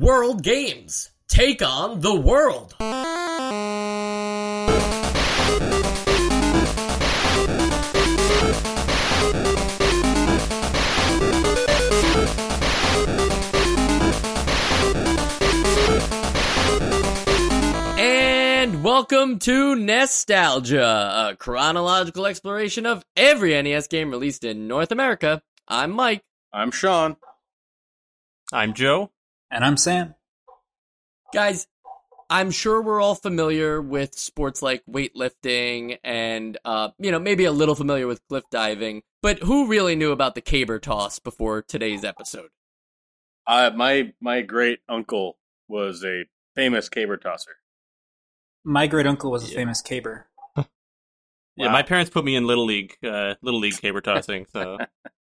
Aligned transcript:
World 0.00 0.42
Games. 0.42 1.10
Take 1.28 1.60
on 1.60 2.00
the 2.00 2.14
world. 2.14 2.74
And 17.98 18.82
welcome 18.82 19.38
to 19.40 19.74
NEStalgia, 19.76 21.30
a 21.32 21.36
chronological 21.36 22.24
exploration 22.24 22.86
of 22.86 23.04
every 23.14 23.60
NES 23.60 23.86
game 23.88 24.10
released 24.10 24.44
in 24.44 24.66
North 24.66 24.92
America. 24.92 25.42
I'm 25.68 25.90
Mike. 25.90 26.22
I'm 26.54 26.70
Sean. 26.70 27.16
I'm 28.50 28.72
Joe. 28.72 29.10
And 29.50 29.64
I'm 29.64 29.76
Sam. 29.76 30.14
Guys, 31.32 31.66
I'm 32.28 32.50
sure 32.50 32.80
we're 32.82 33.00
all 33.00 33.14
familiar 33.14 33.80
with 33.80 34.16
sports 34.16 34.62
like 34.62 34.82
weightlifting 34.88 35.98
and, 36.04 36.58
uh, 36.64 36.90
you 36.98 37.10
know, 37.10 37.18
maybe 37.18 37.44
a 37.44 37.52
little 37.52 37.74
familiar 37.74 38.06
with 38.06 38.20
cliff 38.28 38.44
diving, 38.50 39.02
but 39.22 39.40
who 39.40 39.66
really 39.66 39.96
knew 39.96 40.12
about 40.12 40.34
the 40.34 40.40
caber 40.40 40.78
toss 40.78 41.18
before 41.18 41.62
today's 41.62 42.04
episode? 42.04 42.50
Uh, 43.46 43.70
my 43.74 44.12
my 44.20 44.42
great 44.42 44.80
uncle 44.88 45.38
was 45.66 46.04
a 46.04 46.24
famous 46.54 46.88
caber 46.88 47.16
tosser. 47.16 47.56
My 48.64 48.86
great 48.86 49.06
uncle 49.06 49.30
was 49.30 49.44
a 49.44 49.48
Yeah. 49.50 49.56
famous 49.56 49.82
caber. 49.82 50.26
Yeah, 51.56 51.66
Wow. 51.66 51.72
my 51.72 51.82
parents 51.82 52.10
put 52.10 52.24
me 52.24 52.36
in 52.36 52.46
little 52.46 52.64
league, 52.64 52.96
uh, 53.04 53.34
little 53.42 53.60
league 53.60 53.74
caber 53.74 54.00
tossing. 54.00 54.46
So 54.52 54.78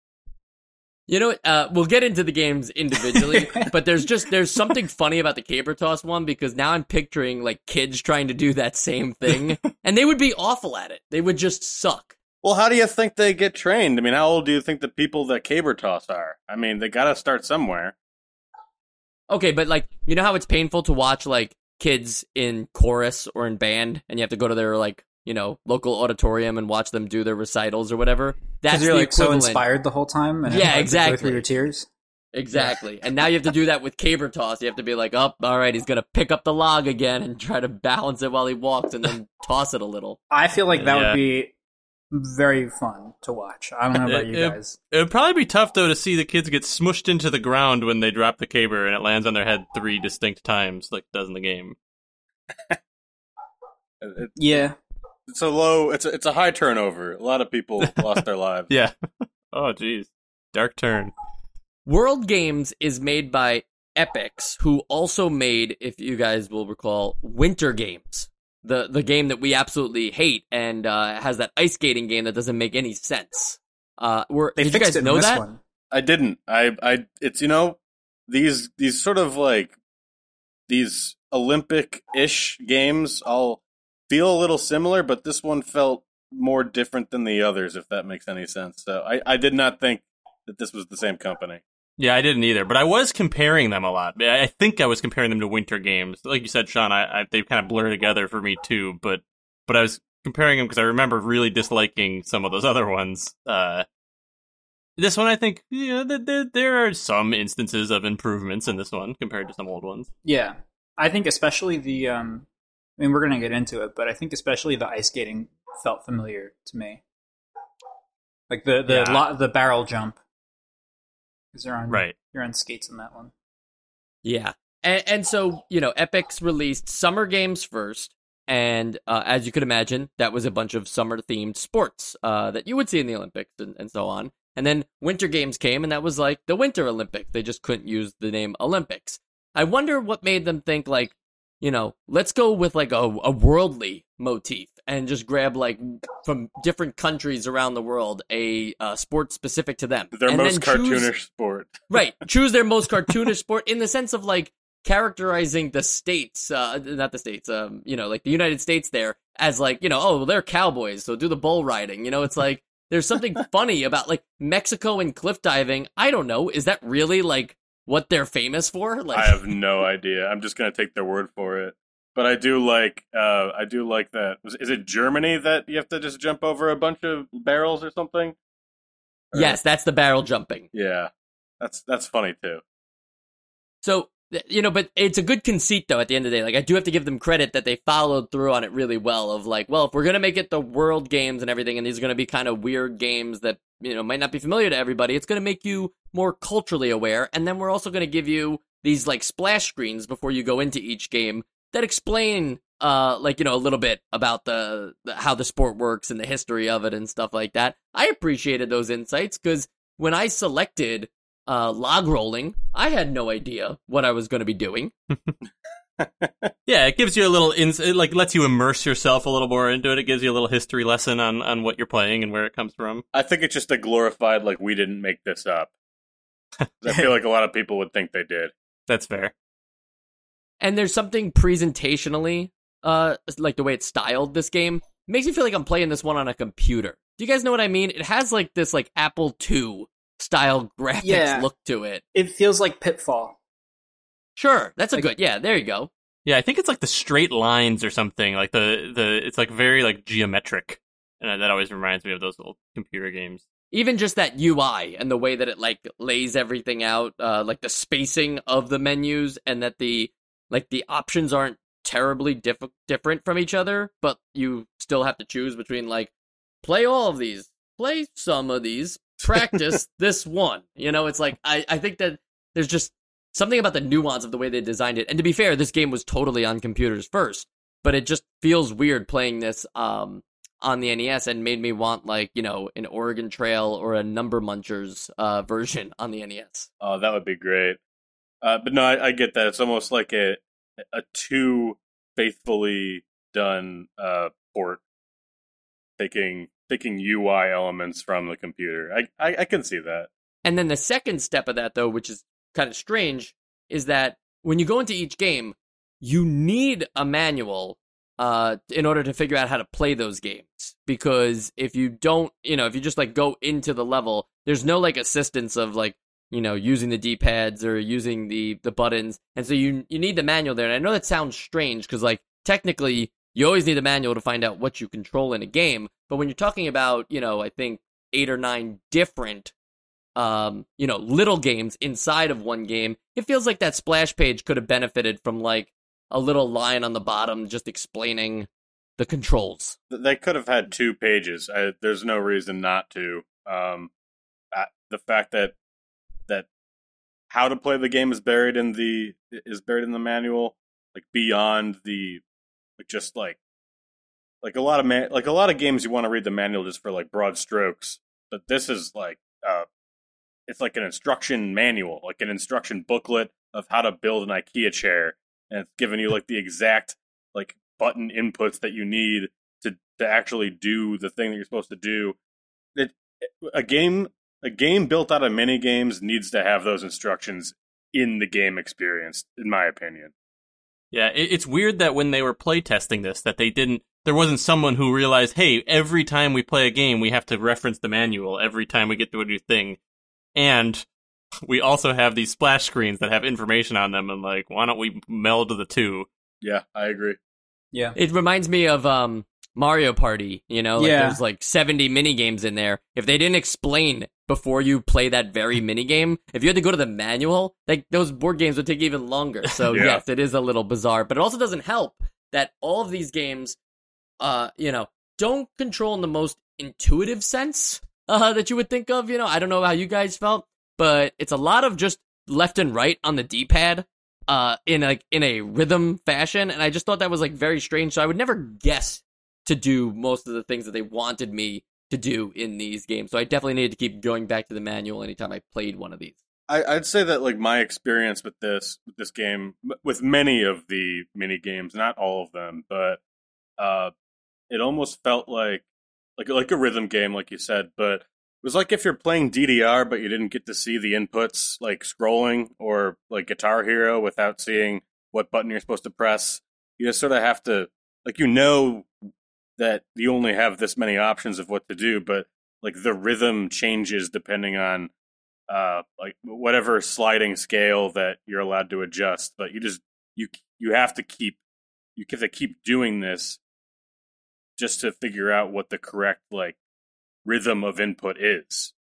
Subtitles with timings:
[1.08, 4.88] You know, what, uh, we'll get into the games individually, but there's just there's something
[4.88, 8.53] funny about the caber toss one because now I'm picturing like kids trying to do
[8.53, 11.02] that same thing, and they would be awful at it.
[11.12, 12.17] They would just suck.
[12.44, 14.00] Well, how do you think they get trained?
[14.00, 16.38] I mean, how old do you think the people that caber toss are?
[16.50, 17.97] I mean, they got to start somewhere.
[19.30, 23.45] Okay, but like you know how it's painful to watch like kids in chorus or
[23.45, 26.70] in band, and you have to go to their like you know local auditorium and
[26.70, 28.36] watch them do their recitals or whatever.
[28.62, 30.45] That's Because you're the like so inspired the whole time.
[30.45, 31.18] And Yeah, like, to Go exactly.
[31.18, 31.88] through your tears.
[32.34, 33.00] Exactly.
[33.02, 34.62] And now you have to do that with caber toss.
[34.62, 37.23] You have to be like, oh, all right, he's gonna pick up the log again
[37.23, 40.20] and try to balance it while he walks, and then toss it a little.
[40.30, 41.08] I feel like that Yeah.
[41.12, 41.53] would be
[42.12, 43.72] very fun to watch.
[43.80, 44.78] I don't know about you It- it- guys.
[44.92, 47.84] it would probably be tough though to see the kids get smushed into the ground
[47.86, 51.03] when they drop the caber and it lands on their head three distinct times, like
[51.03, 51.76] it does in the game.
[54.36, 54.73] Yeah.
[55.28, 55.90] It's a low.
[55.92, 57.14] It's a, it's a high turnover.
[57.14, 58.68] A lot of people lost their lives.
[58.70, 58.92] Yeah.
[59.54, 60.08] oh, jeez.
[60.54, 61.14] Dark turn.
[61.86, 63.64] World Games is made by
[63.96, 68.30] Epyx, who also made, if you guys will recall, Winter Games.
[68.64, 72.34] The the game that we absolutely hate and uh, has that ice skating game that
[72.34, 73.59] doesn't make any sense.
[73.97, 75.38] Uh, we're, They did you guys it know that?
[75.38, 75.59] one.
[75.91, 76.40] I didn't.
[76.47, 77.06] I I.
[77.22, 77.78] It's you know
[78.28, 79.78] these these sort of like
[80.68, 83.62] these Olympic ish games all
[84.09, 87.75] feel a little similar, but this one felt more different than the others.
[87.75, 88.83] If that makes any sense.
[88.83, 90.01] So I I did not think
[90.47, 91.59] that this was the same company.
[91.97, 94.16] Yeah, I didn't either, but I was comparing them a lot.
[94.21, 96.19] I I think I was comparing them to winter games.
[96.25, 98.99] Like you said, Sean, I, I they kind of blur together for me too.
[99.01, 99.21] But
[99.67, 103.35] but I was comparing them because I remember really disliking some of those other ones.
[103.45, 103.85] Uh,
[104.97, 108.93] this one, I think, yeah, there, there, there are some instances of improvements in this
[108.93, 110.09] one compared to some old ones.
[110.23, 110.53] Yeah.
[110.97, 112.09] I think especially the.
[112.09, 112.47] um
[112.97, 115.50] I mean, we're going to get into it, but I think especially the ice skating
[115.83, 117.03] felt familiar to me.
[118.50, 119.11] Like the the Yeah.
[119.11, 120.19] lo- the barrel jump.
[121.51, 122.16] Because you're on Right.
[122.34, 123.31] you're on skates in that one.
[124.23, 124.53] Yeah.
[124.84, 128.13] And, and so, you know, Epyx released summer games first.
[128.47, 132.51] And uh, as you could imagine, that was a bunch of summer themed sports uh,
[132.51, 134.31] that you would see in the Olympics and, and so on.
[134.55, 137.29] And then winter games came, and that was like the Winter Olympics.
[137.31, 139.19] They just couldn't use the name Olympics.
[139.55, 141.11] I wonder what made them think, like,
[141.59, 145.79] you know, let's go with like a, a worldly motif and just grab like
[146.25, 150.07] from different countries around the world a uh, sport specific to them.
[150.11, 151.67] Their And most then choose- cartoonish sport.
[151.89, 154.51] right choose their most cartoonish sport in the sense of like
[154.85, 159.16] characterizing the states uh not the states um you know like the united states there
[159.39, 162.22] as like you know oh well, they're cowboys so do the bull riding you know
[162.22, 162.61] it's like
[162.91, 167.23] there's something funny about like mexico and cliff diving i don't know is that really
[167.23, 170.28] like what they're famous for like I have no idea.
[170.28, 171.75] I'm just gonna take their word for it.
[172.16, 173.03] But I do like.
[173.13, 174.38] Uh, I do like that.
[174.46, 177.91] Is it Germany that you have to just jump over a bunch of barrels or
[177.91, 178.35] something?
[179.34, 181.09] Or- yes that's the barrel jumping Yeah.
[181.59, 182.59] That's that's funny too.
[183.81, 184.09] So
[184.47, 186.00] you know, but it's a good conceit though.
[186.00, 187.66] At the end of the day, like I do have to give them credit that
[187.66, 189.31] they followed through on it really well.
[189.31, 191.97] Of like, well, if we're gonna make it the world games and everything, and these
[191.97, 194.78] are gonna be kind of weird games that you know might not be familiar to
[194.78, 198.62] everybody, it's gonna make you more culturally aware, and then we're also gonna give you
[198.84, 203.46] these like splash screens before you go into each game that explain uh like you
[203.46, 206.85] know a little bit about the, the how the sport works and the history of
[206.85, 207.76] it and stuff like that.
[207.94, 209.67] I appreciated those insights because
[209.97, 211.09] when i selected
[211.47, 214.91] uh log rolling i had no idea what i was going to be doing
[216.68, 219.47] Yeah, it gives you a little ins- it like lets you immerse yourself a little
[219.47, 220.00] more into it.
[220.00, 222.56] It gives you a little history lesson on on what you're playing and where it
[222.56, 223.03] comes from.
[223.14, 225.70] I think it's just a glorified like we didn't make this up.
[226.59, 228.50] I feel like a lot of people would think they did.
[228.88, 229.34] That's fair.
[230.59, 232.52] and there's something presentationally
[232.84, 236.03] uh like the way it's styled this game makes me feel like i'm playing this
[236.03, 238.74] one on a computer do you guys know what i mean it has like this
[238.74, 239.86] like apple ii
[240.20, 241.40] style graphics Yeah.
[241.42, 243.40] look to it It feels like Pitfall.
[244.35, 245.20] Sure, that's a Like- good.
[245.20, 245.91] Yeah, there you go.
[246.26, 248.34] Yeah, I think it's like the straight lines or something.
[248.35, 250.82] Like the the it's like very like geometric,
[251.22, 253.46] and that always reminds me of those old computer games.
[253.72, 257.62] Even just that UI and the way that it like lays everything out, uh, like
[257.62, 260.12] the spacing of the menus, and that the
[260.50, 265.25] like the options aren't terribly diff- different from each other, but you still have to
[265.25, 266.12] choose between like
[266.63, 270.63] play all of these, play some of these, practice this one.
[270.75, 272.20] You know, it's like I I think that
[272.55, 272.91] there's just
[273.36, 275.08] something about the nuance of the way they designed it.
[275.10, 277.48] And to be fair, this game was totally on computers first,
[277.84, 280.24] but it just feels weird playing this um
[280.62, 284.03] on the NES and made me want like, you know, an Oregon Trail or a
[284.03, 286.70] Number Munchers uh version on the NES.
[286.82, 287.77] Oh, that would be great.
[288.41, 289.48] Uh, but no, I, I get that.
[289.48, 290.38] It's almost like a
[290.93, 291.77] a too
[292.15, 293.03] faithfully
[293.34, 294.79] done uh, port,
[296.00, 298.91] taking taking UI elements from the computer.
[298.96, 300.08] I, I I can see that.
[300.43, 302.24] And then the second step of that, though, which is
[302.55, 303.36] kind of strange,
[303.69, 305.53] is that when you go into each game,
[306.00, 307.77] you need a manual
[308.17, 310.75] uh, in order to figure out how to play those games.
[310.86, 314.65] Because if you don't, you know, if you just like go into the level, there's
[314.65, 315.96] no like assistance of like,
[316.31, 320.00] you know, using the D pads or using the the buttons, and so you you
[320.00, 320.65] need the manual there.
[320.65, 324.22] And I know that sounds strange because like technically you always need a manual to
[324.22, 325.88] find out what you control in a game.
[326.10, 327.79] But when you're talking about, you know, I think
[328.13, 329.53] eight or nine different
[330.15, 334.46] um, you know, little games inside of one game, it feels like that splash page
[334.46, 335.72] could have benefited from like
[336.12, 338.48] a little line on the bottom just explaining
[338.98, 339.77] the controls.
[339.91, 341.50] They could have had two pages.
[341.53, 343.24] I, there's no reason not to.
[343.46, 343.91] Um,
[344.56, 345.53] uh, the fact that
[346.27, 346.46] that
[347.29, 350.56] how to play the game is buried in the is buried in the manual,
[350.96, 352.22] like beyond the
[352.79, 353.38] like just like
[354.41, 356.32] like a lot of man like a lot of games you want to read the
[356.32, 358.00] manual just for like broad strokes,
[358.32, 359.65] but this is like uh,
[360.48, 364.72] it's like an instruction manual, like an instruction booklet of how to build an IKEA
[364.72, 365.15] chair,
[365.50, 366.96] and it's giving you like the exact
[367.34, 369.30] like button inputs that you need
[369.63, 372.13] to to actually do the thing that you're supposed to do.
[372.75, 372.92] It,
[373.53, 374.10] a game
[374.44, 377.53] a game built out of mini games needs to have those instructions
[377.94, 380.13] in the game experience, in my opinion.
[380.92, 383.82] Yeah, it, it's weird that when they were playtesting this, that they didn't.
[384.03, 387.39] There wasn't someone who realized, hey, every time we play a game, we have to
[387.39, 389.77] reference the manual every time we get to a new thing,
[390.36, 390.86] and
[391.48, 394.77] we also have these splash screens that have information on them, and like, why don't
[394.77, 396.05] we meld the two?
[396.41, 397.15] Yeah, I agree.
[397.72, 397.93] Yeah.
[397.96, 401.00] It reminds me of um Mario Party, you know, like Yeah.
[401.08, 402.79] there's like 70 mini games in there.
[402.96, 406.62] If they didn't explain before you play that very mini game, if you had to
[406.62, 409.48] go to the manual, like those board games would take even longer.
[409.48, 409.84] So Yeah.
[409.86, 411.96] yes, it is a little bizarre, but it also doesn't help
[412.32, 413.55] that all of these games
[414.20, 418.89] uh, you know, don't control in the most intuitive sense uh that you would think
[418.89, 419.25] of, you know.
[419.27, 422.74] I don't know how you guys felt, but it's a lot of just left and
[422.74, 423.86] right on the D-pad
[424.27, 427.60] uh in like in a rhythm fashion and I just thought that was like very
[427.60, 427.93] strange.
[427.93, 429.03] So I would never guess
[429.46, 433.12] to do most of the things that they wanted me to do in these games.
[433.12, 435.93] So I definitely needed to keep going back to the manual anytime I played one
[435.93, 436.15] of these.
[436.50, 440.67] I, I'd say that like my experience with this with this game, with many of
[440.67, 443.00] the mini games, not all of them, but
[443.58, 443.91] uh,
[444.50, 445.63] it almost felt like
[446.17, 447.72] like like a rhythm game, like you said.
[447.77, 450.94] But it was like if you're playing DDR, but you didn't get to see the
[450.94, 456.42] inputs, like scrolling or like Guitar Hero, without seeing what button you're supposed to press.
[456.78, 457.70] You just sort of have to
[458.06, 458.86] like you know
[459.58, 462.28] that you only have this many options of what to do, but
[462.66, 464.89] like the rhythm changes depending on
[465.48, 469.80] uh like whatever sliding scale that you're allowed to adjust but you just
[470.16, 471.38] you you have to keep
[471.96, 473.38] you have to keep doing this
[474.58, 476.56] just to figure out what the correct like
[477.26, 478.74] rhythm of input is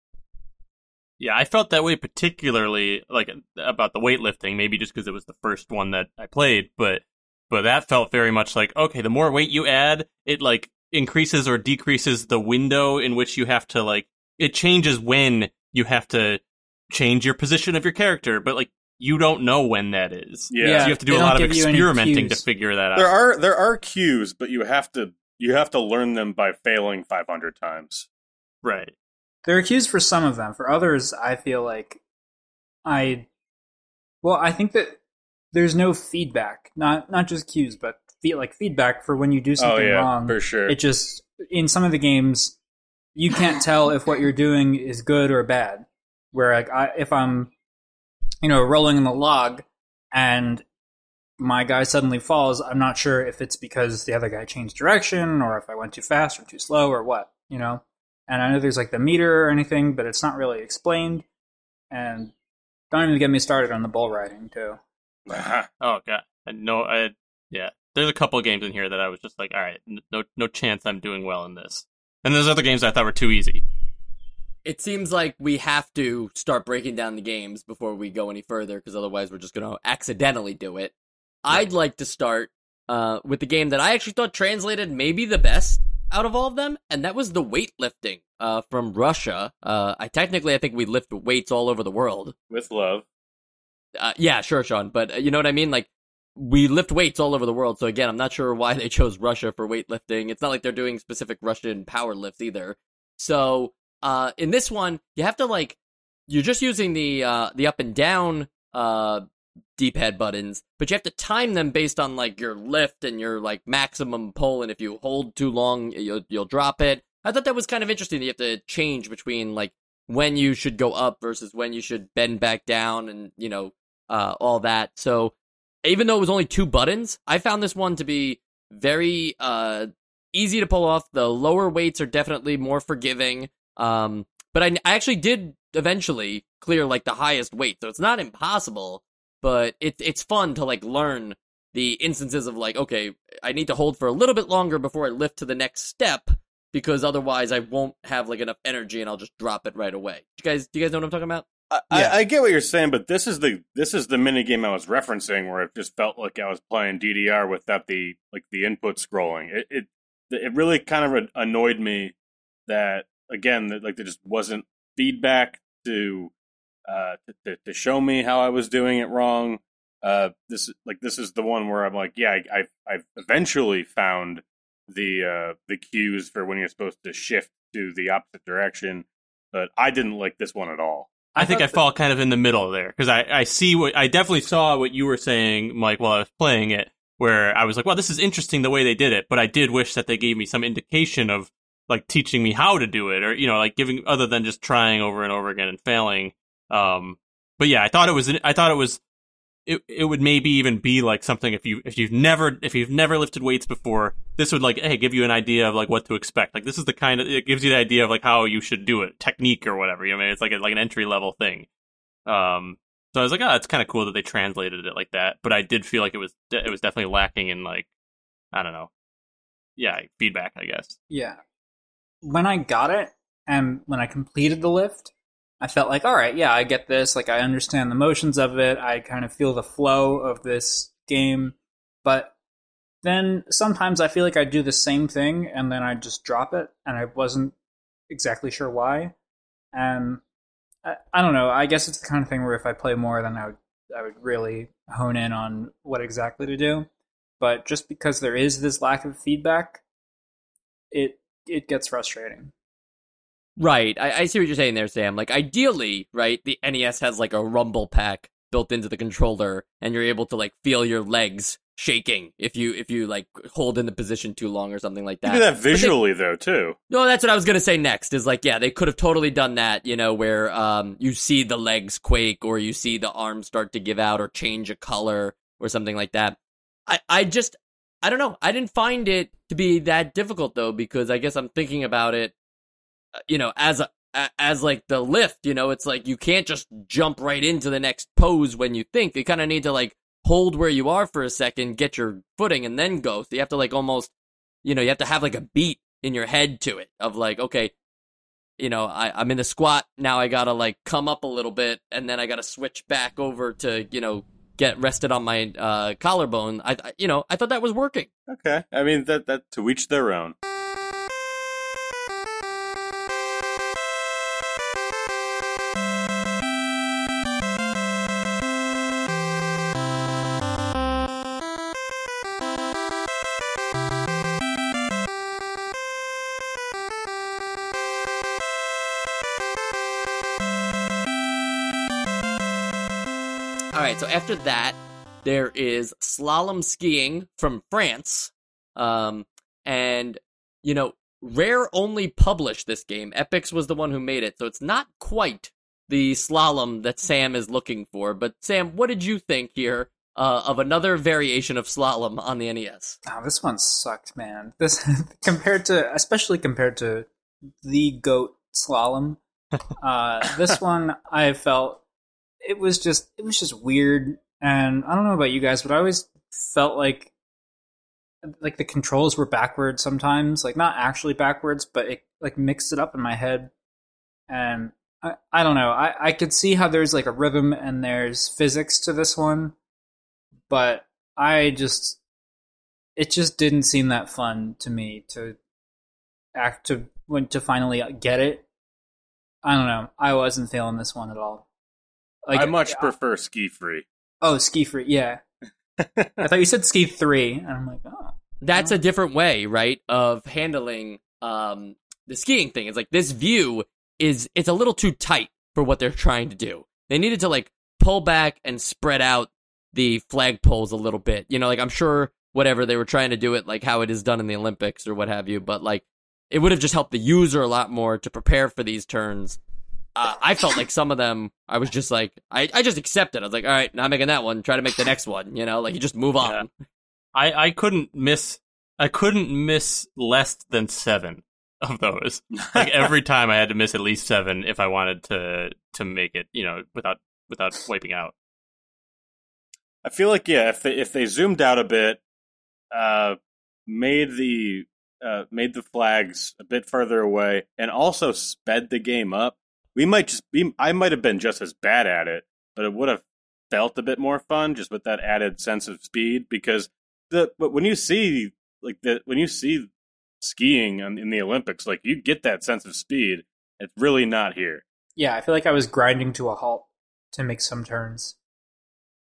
[1.19, 5.25] Yeah, I felt that way particularly like about the weightlifting, maybe just because it was
[5.25, 7.01] the first one that I played, but
[7.49, 11.47] but that felt very much like okay, the more weight you add, it like increases
[11.47, 16.07] or decreases the window in which you have to like it changes when you have
[16.09, 16.39] to
[16.91, 20.49] change your position of your character, but like you don't know when that is.
[20.51, 20.79] Yeah.
[20.79, 22.93] So you have to do a lot of give you any experimenting to figure that
[22.93, 22.97] out.
[22.97, 26.51] there are there are cues but you have to you have to learn them by
[26.53, 28.09] failing 500 times
[28.65, 28.93] right.
[29.45, 30.53] They're cues for some of them.
[30.55, 32.01] For others, I feel like
[32.83, 33.27] I,
[34.23, 34.99] well, I think that
[35.53, 36.71] there's no feedback.
[36.75, 39.93] Not not just cues, but feel like feedback for when you do oh something yeah
[39.95, 40.27] wrong.
[40.27, 42.57] for sure It just in some of the games,
[43.13, 45.85] you can't tell if what you're doing is good or bad.
[46.31, 47.51] Where like I, if I'm,
[48.41, 49.61] you know, rolling in the log
[50.11, 50.63] and
[51.37, 55.41] my guy suddenly falls, I'm not sure if it's because the other guy changed direction
[55.41, 57.81] or if I went too fast or too slow or what, you know.
[58.27, 61.23] And I know there's like the meter or anything, but it's not really explained.
[61.91, 62.31] And
[62.91, 64.79] don't even get me started on the bull riding too.
[65.81, 66.21] Oh god,
[66.53, 67.09] no, I
[67.49, 67.71] yeah.
[67.95, 69.79] There's a couple of games in here that I was just like, all right,
[70.11, 71.85] no, no chance I'm doing well in this.
[72.23, 73.63] And there's other games I thought were too easy.
[74.65, 78.41] It seems like we have to start breaking down the games before we go any
[78.41, 80.93] further, because otherwise we're just going to accidentally do it.
[81.45, 82.51] I'd like to start
[82.89, 86.47] uh, with the game that I actually thought translated maybe the best out of all
[86.47, 89.53] of them, and that was the weightlifting uh, from Russia.
[89.61, 92.35] Uh, I technically I think we lift weights all over the world.
[92.49, 93.03] With love.
[93.99, 95.71] Uh, yeah, sure, Sean, but uh, you know what I mean.
[95.71, 95.89] Like
[96.35, 97.79] we lift weights all over the world.
[97.79, 100.29] So again, I'm not sure why they chose Russia for weightlifting.
[100.29, 102.77] It's not like they're doing specific Russian power lifts either.
[103.17, 103.73] So
[104.03, 105.77] uh, in this one, you have to like
[106.27, 109.21] you're just using the uh, the up and down uh,
[109.77, 113.39] D-pad buttons, but you have to time them based on like your lift and your
[113.39, 114.61] like maximum pull.
[114.61, 117.03] And if you hold too long, you'll you'll drop it.
[117.23, 118.21] I thought that was kind of interesting.
[118.21, 119.73] You have to change between like
[120.07, 123.73] when you should go up versus when you should bend back down, and you know
[124.09, 124.91] uh, all that.
[124.95, 125.33] So
[125.83, 129.87] even though it was only two buttons, I found this one to be very uh,
[130.33, 131.11] easy to pull off.
[131.11, 133.49] The lower weights are definitely more forgiving.
[133.77, 138.19] Um, but I, I actually did eventually clear like the highest weight, so it's not
[138.19, 139.03] impossible.
[139.45, 141.35] But it's it's fun to like learn
[141.75, 145.05] the instances of like, okay, I need to hold for a little bit longer before
[145.05, 146.31] I lift to the next step
[146.73, 150.23] because otherwise I won't have like enough energy and I'll just drop it right away.
[150.37, 151.45] Do you guys, do you guys know what I'm talking about?
[151.69, 152.09] I, Yeah.
[152.11, 154.65] I, I get what you're saying, but this is the this is the mini game
[154.65, 158.45] I was referencing, where it just felt like I was playing DDR without the like
[158.51, 159.53] the input scrolling.
[159.53, 159.85] It it,
[160.31, 162.15] it really kind of annoyed me
[162.67, 164.65] that again that like there just wasn't
[164.97, 166.31] feedback to
[166.87, 167.15] uh
[167.45, 169.59] to, to show me how I was doing it wrong.
[170.03, 173.83] Uh, this like this is the one where I'm like, yeah, I, I've I've eventually
[173.83, 174.41] found
[174.87, 179.05] the uh the cues for when you're supposed to shift to the opposite direction,
[179.51, 181.09] but I didn't like this one at all.
[181.35, 183.75] I, think I that- fall kind of in the middle there because I, I see
[183.75, 187.57] what I definitely saw what you were saying, Mike, while I was playing it, where
[187.57, 189.71] I was like, well, this is interesting the way they did it, but I did
[189.71, 191.51] wish that they gave me some indication of
[191.89, 194.61] like teaching me how to do it or, you know, like giving other than just
[194.61, 196.31] trying over and over again and failing.
[196.69, 197.17] Um,
[197.59, 198.99] but yeah, I thought it was, I thought it was,
[199.65, 202.89] it, it would maybe even be like something if you, if you've never, if you've
[202.89, 206.05] never lifted weights before, this would like, hey, give you an idea of like what
[206.05, 206.53] to expect.
[206.53, 208.61] Like this is the kind of, it gives you the idea of like how you
[208.61, 210.05] should do it, technique or whatever.
[210.05, 211.67] You know, I mean, it's like a, like an entry level thing.
[212.25, 212.77] Um,
[213.13, 215.37] so I was like, oh, it's kind of cool that they translated it like that.
[215.41, 217.87] But I did feel like it was it was definitely lacking in like
[218.51, 218.91] I don't know,
[219.77, 220.51] yeah, feedback.
[220.57, 220.99] I guess.
[221.07, 221.35] Yeah.
[222.19, 223.11] When I got it
[223.47, 225.13] and when I completed the lift,
[225.61, 227.15] I felt like, all right, yeah, I get this.
[227.15, 228.77] Like, I understand the motions of it.
[228.77, 231.53] I kind of feel the flow of this game.
[232.03, 232.35] But
[233.03, 236.53] then sometimes I feel like I do the same thing and then I just drop
[236.53, 237.53] it and I wasn't
[238.09, 239.13] exactly sure why.
[239.71, 240.19] And
[240.83, 241.49] I, I don't know.
[241.49, 243.57] I guess it's the kind of thing where if I play more, then I would
[243.95, 246.87] I would really hone in on what exactly to do.
[247.39, 249.81] But just because there is this lack of feedback,
[250.91, 252.51] it it gets frustrating.
[253.57, 253.97] Right.
[253.99, 255.15] I, I see what you're saying there, Sam.
[255.15, 259.93] Like, ideally, right, the NES has like a rumble pack built into the controller, and
[259.93, 263.85] you're able to like feel your legs shaking if you if you like hold in
[263.85, 265.33] the position too long or something like You that.
[265.33, 266.75] do that But they- visually though too.
[266.89, 268.13] No, that's what I was gonna say next.
[268.13, 269.85] Is like, yeah, they could have totally done that.
[269.85, 273.73] You know, where um you see the legs quake, or you see the arms start
[273.73, 276.37] to give out, or change a color, or something like that.
[276.87, 277.55] I I just
[278.01, 278.37] I don't know.
[278.41, 282.13] I didn't find it to be that difficult though, because I guess I'm thinking about
[282.13, 282.33] it,
[283.27, 285.45] you know, as a a- as like the lift.
[285.45, 288.83] You know, it's like you can't just jump right into the next pose when you
[288.93, 289.15] think.
[289.15, 289.95] You kind of need to like
[290.25, 293.23] hold where you are for a second, get your footing, and then go.
[293.23, 294.09] So you have to like almost
[294.63, 297.15] you know, you have to have like a beat in your head to it of
[297.15, 297.71] like, okay,
[298.57, 300.19] you know, I, I'm in the squat now.
[300.19, 303.53] I gotta like come up a little bit, and then I gotta switch back over
[303.53, 304.23] to you know
[304.57, 306.61] get rested on my uh, collarbone.
[306.63, 308.05] I, I, you know, I thought that was working.
[308.29, 310.35] Okay, I mean that that to each their own.
[334.05, 334.75] So after that,
[335.23, 338.31] there is slalom skiing from France,
[338.75, 339.25] um,
[339.65, 340.19] and
[340.61, 340.93] you know,
[341.23, 343.13] Rare only published this game.
[343.15, 345.49] Epyx was the one who made it, so it's not quite
[345.89, 348.13] the slalom that Sam is looking for.
[348.13, 352.53] But Sam, what did you think here uh, of another variation of slalom on the
[352.53, 352.99] NES?
[353.09, 354.53] Oh, this one sucked, man.
[354.59, 354.87] This
[355.23, 357.07] compared to, especially compared to
[357.63, 359.17] the goat slalom.
[359.81, 361.81] Uh, this one I felt
[362.47, 365.71] it was just it was just weird and I don't know about you guys, but
[365.71, 366.07] I always
[366.53, 367.11] felt like
[368.41, 372.79] like the controls were backwards sometimes, like not actually backwards, but it like mixed it
[372.79, 373.51] up in my head,
[374.29, 374.71] and
[375.01, 375.69] I, I don't know.
[375.69, 379.53] I I could see how there's like a rhythm and there's physics to this one,
[380.49, 380.85] but
[381.17, 381.99] I just
[382.95, 385.35] it just didn't seem that fun to me to
[386.35, 388.45] act to when to finally get it.
[389.43, 389.89] I don't know.
[389.99, 391.47] I wasn't feeling this one at all.
[392.27, 393.81] Like I much prefer SkiFree.
[394.21, 394.85] Oh, SkiFree.
[394.87, 395.19] Yeah.
[396.17, 398.11] I thought you said ski three, and I'm like, oh.
[398.41, 401.75] That's a different way, right, of handling um,
[402.07, 402.67] the skiing thing.
[402.67, 403.63] It's like this view
[403.99, 406.65] is it's a little too tight for what they're trying to do.
[406.89, 409.29] They needed to like pull back and spread out
[409.73, 411.25] the flagpoles a little bit.
[411.29, 413.89] You know, like I'm sure whatever they were trying to do it like how it
[413.89, 415.83] is done in the Olympics or what have you, but like
[416.29, 419.39] it would have just helped the user a lot more to prepare for these turns.
[419.95, 423.23] Uh, I felt like some of them, I was just like, I, I just accepted.
[423.23, 424.43] I was like, all right, not making that one.
[424.43, 425.35] Try to make the next one.
[425.35, 426.49] You know, like you just move on.
[427.13, 428.39] I I couldn't miss
[428.77, 431.23] I couldn't miss less than seven
[431.61, 432.21] of those.
[432.53, 435.85] Like every time I had to miss at least seven if I wanted to to
[435.85, 436.97] make it, you know, without
[437.29, 438.13] without wiping out.
[439.83, 442.01] I feel like yeah, if they if they zoomed out a bit,
[442.75, 443.15] uh,
[443.67, 444.65] made the
[445.05, 449.37] uh, made the flags a bit further away, and also sped the game up,
[449.75, 450.53] we might just be.
[450.57, 452.23] I might have been just as bad at it,
[452.55, 453.01] but it would have
[453.51, 456.25] felt a bit more fun just with that added sense of speed.
[456.29, 456.69] Because
[457.11, 459.67] the but when you see like the when you see
[460.21, 463.23] skiing in, in the Olympics, like you get that sense of speed.
[463.59, 464.65] It's really not here.
[464.95, 466.65] Yeah, I feel like I was grinding to a halt
[467.13, 468.15] to make some turns.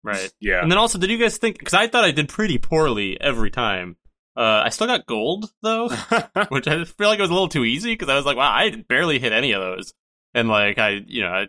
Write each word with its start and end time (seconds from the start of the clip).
Right. 0.04 0.34
Yeah. 0.40 0.62
And 0.62 0.72
then 0.72 0.78
also, 0.78 0.98
did 0.98 1.10
you 1.10 1.18
guys 1.18 1.38
think? 1.38 1.60
Because 1.60 1.74
I 1.74 1.88
thought 1.88 2.04
I 2.04 2.12
did 2.12 2.28
pretty 2.28 2.58
poorly 2.58 3.20
every 3.22 3.52
time. 3.52 3.98
Uh, 4.36 4.64
I 4.66 4.70
still 4.70 4.88
got 4.88 5.06
gold 5.06 5.52
though, 5.62 5.90
which 6.50 6.68
I 6.68 6.84
feel 6.86 7.10
like 7.10 7.20
it 7.20 7.24
was 7.24 7.30
a 7.30 7.34
little 7.34 7.50
too 7.50 7.66
easy 7.66 7.94
because 7.94 8.10
I 8.10 8.16
was 8.16 8.26
like, 8.26 8.38
wow, 8.38 8.52
I 8.52 8.72
barely 8.88 9.20
hit 9.20 9.34
any 9.34 9.52
of 9.52 9.62
those, 9.62 9.94
and 10.34 10.50
like 10.50 10.78
I, 10.78 11.02
you 11.08 11.22
know, 11.22 11.30
I, 11.30 11.48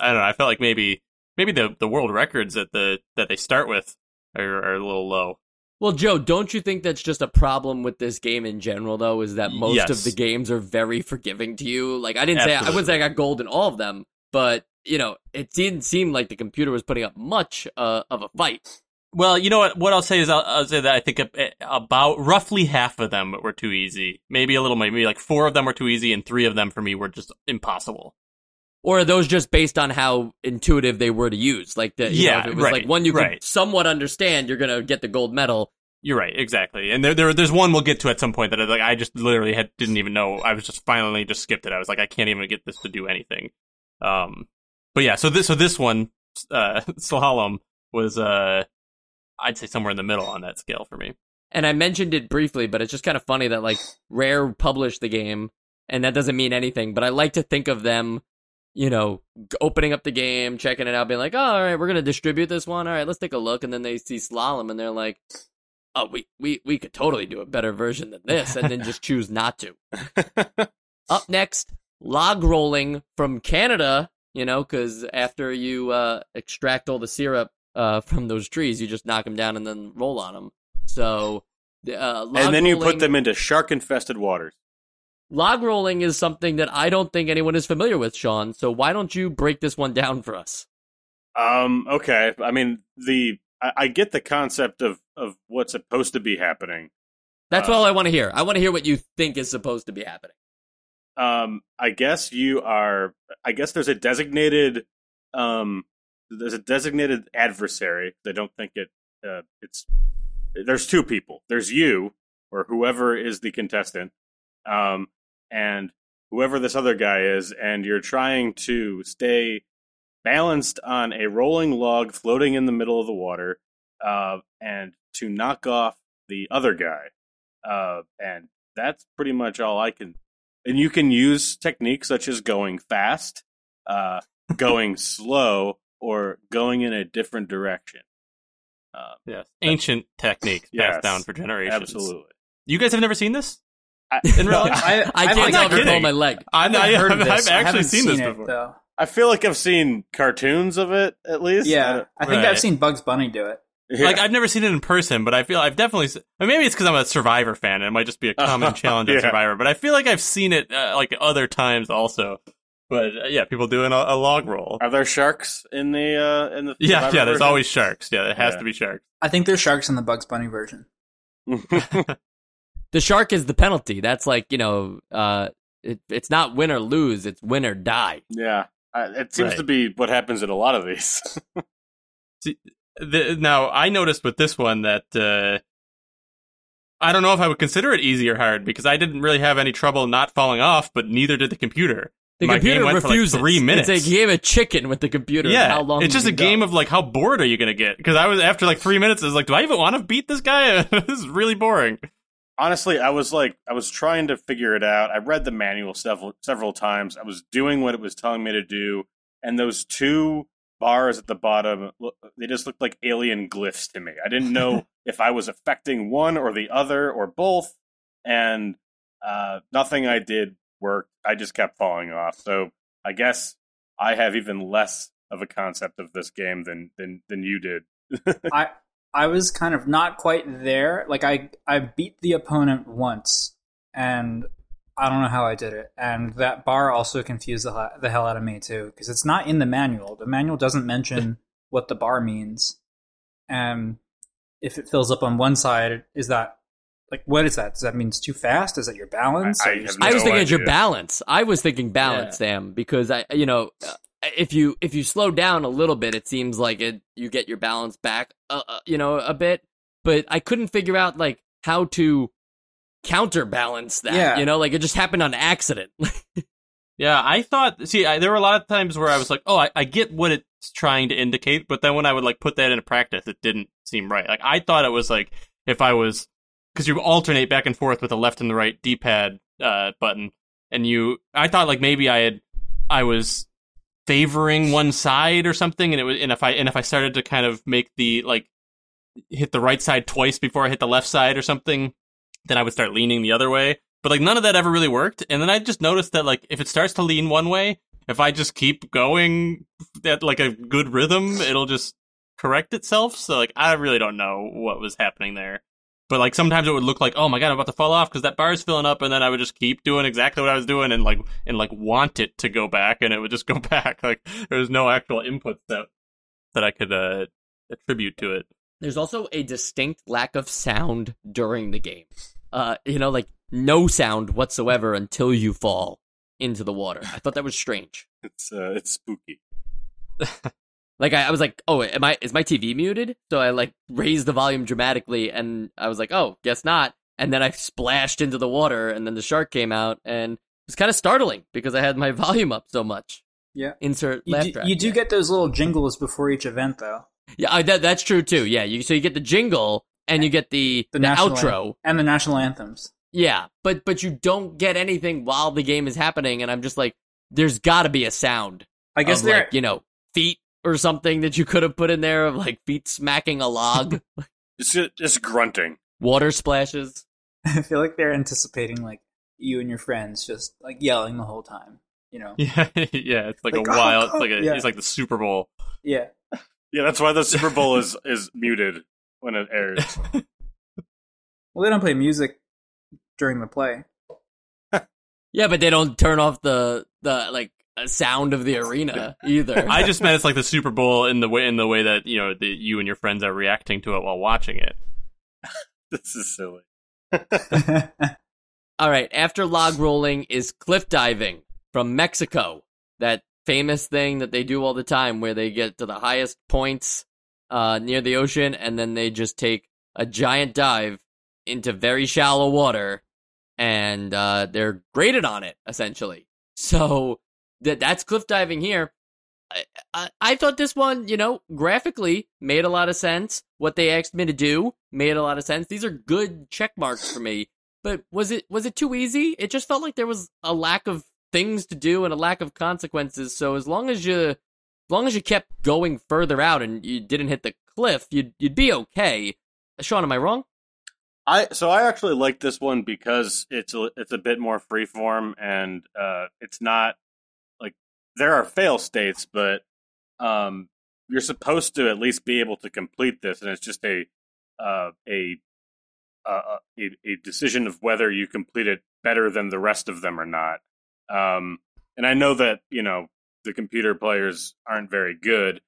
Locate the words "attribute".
317.70-318.18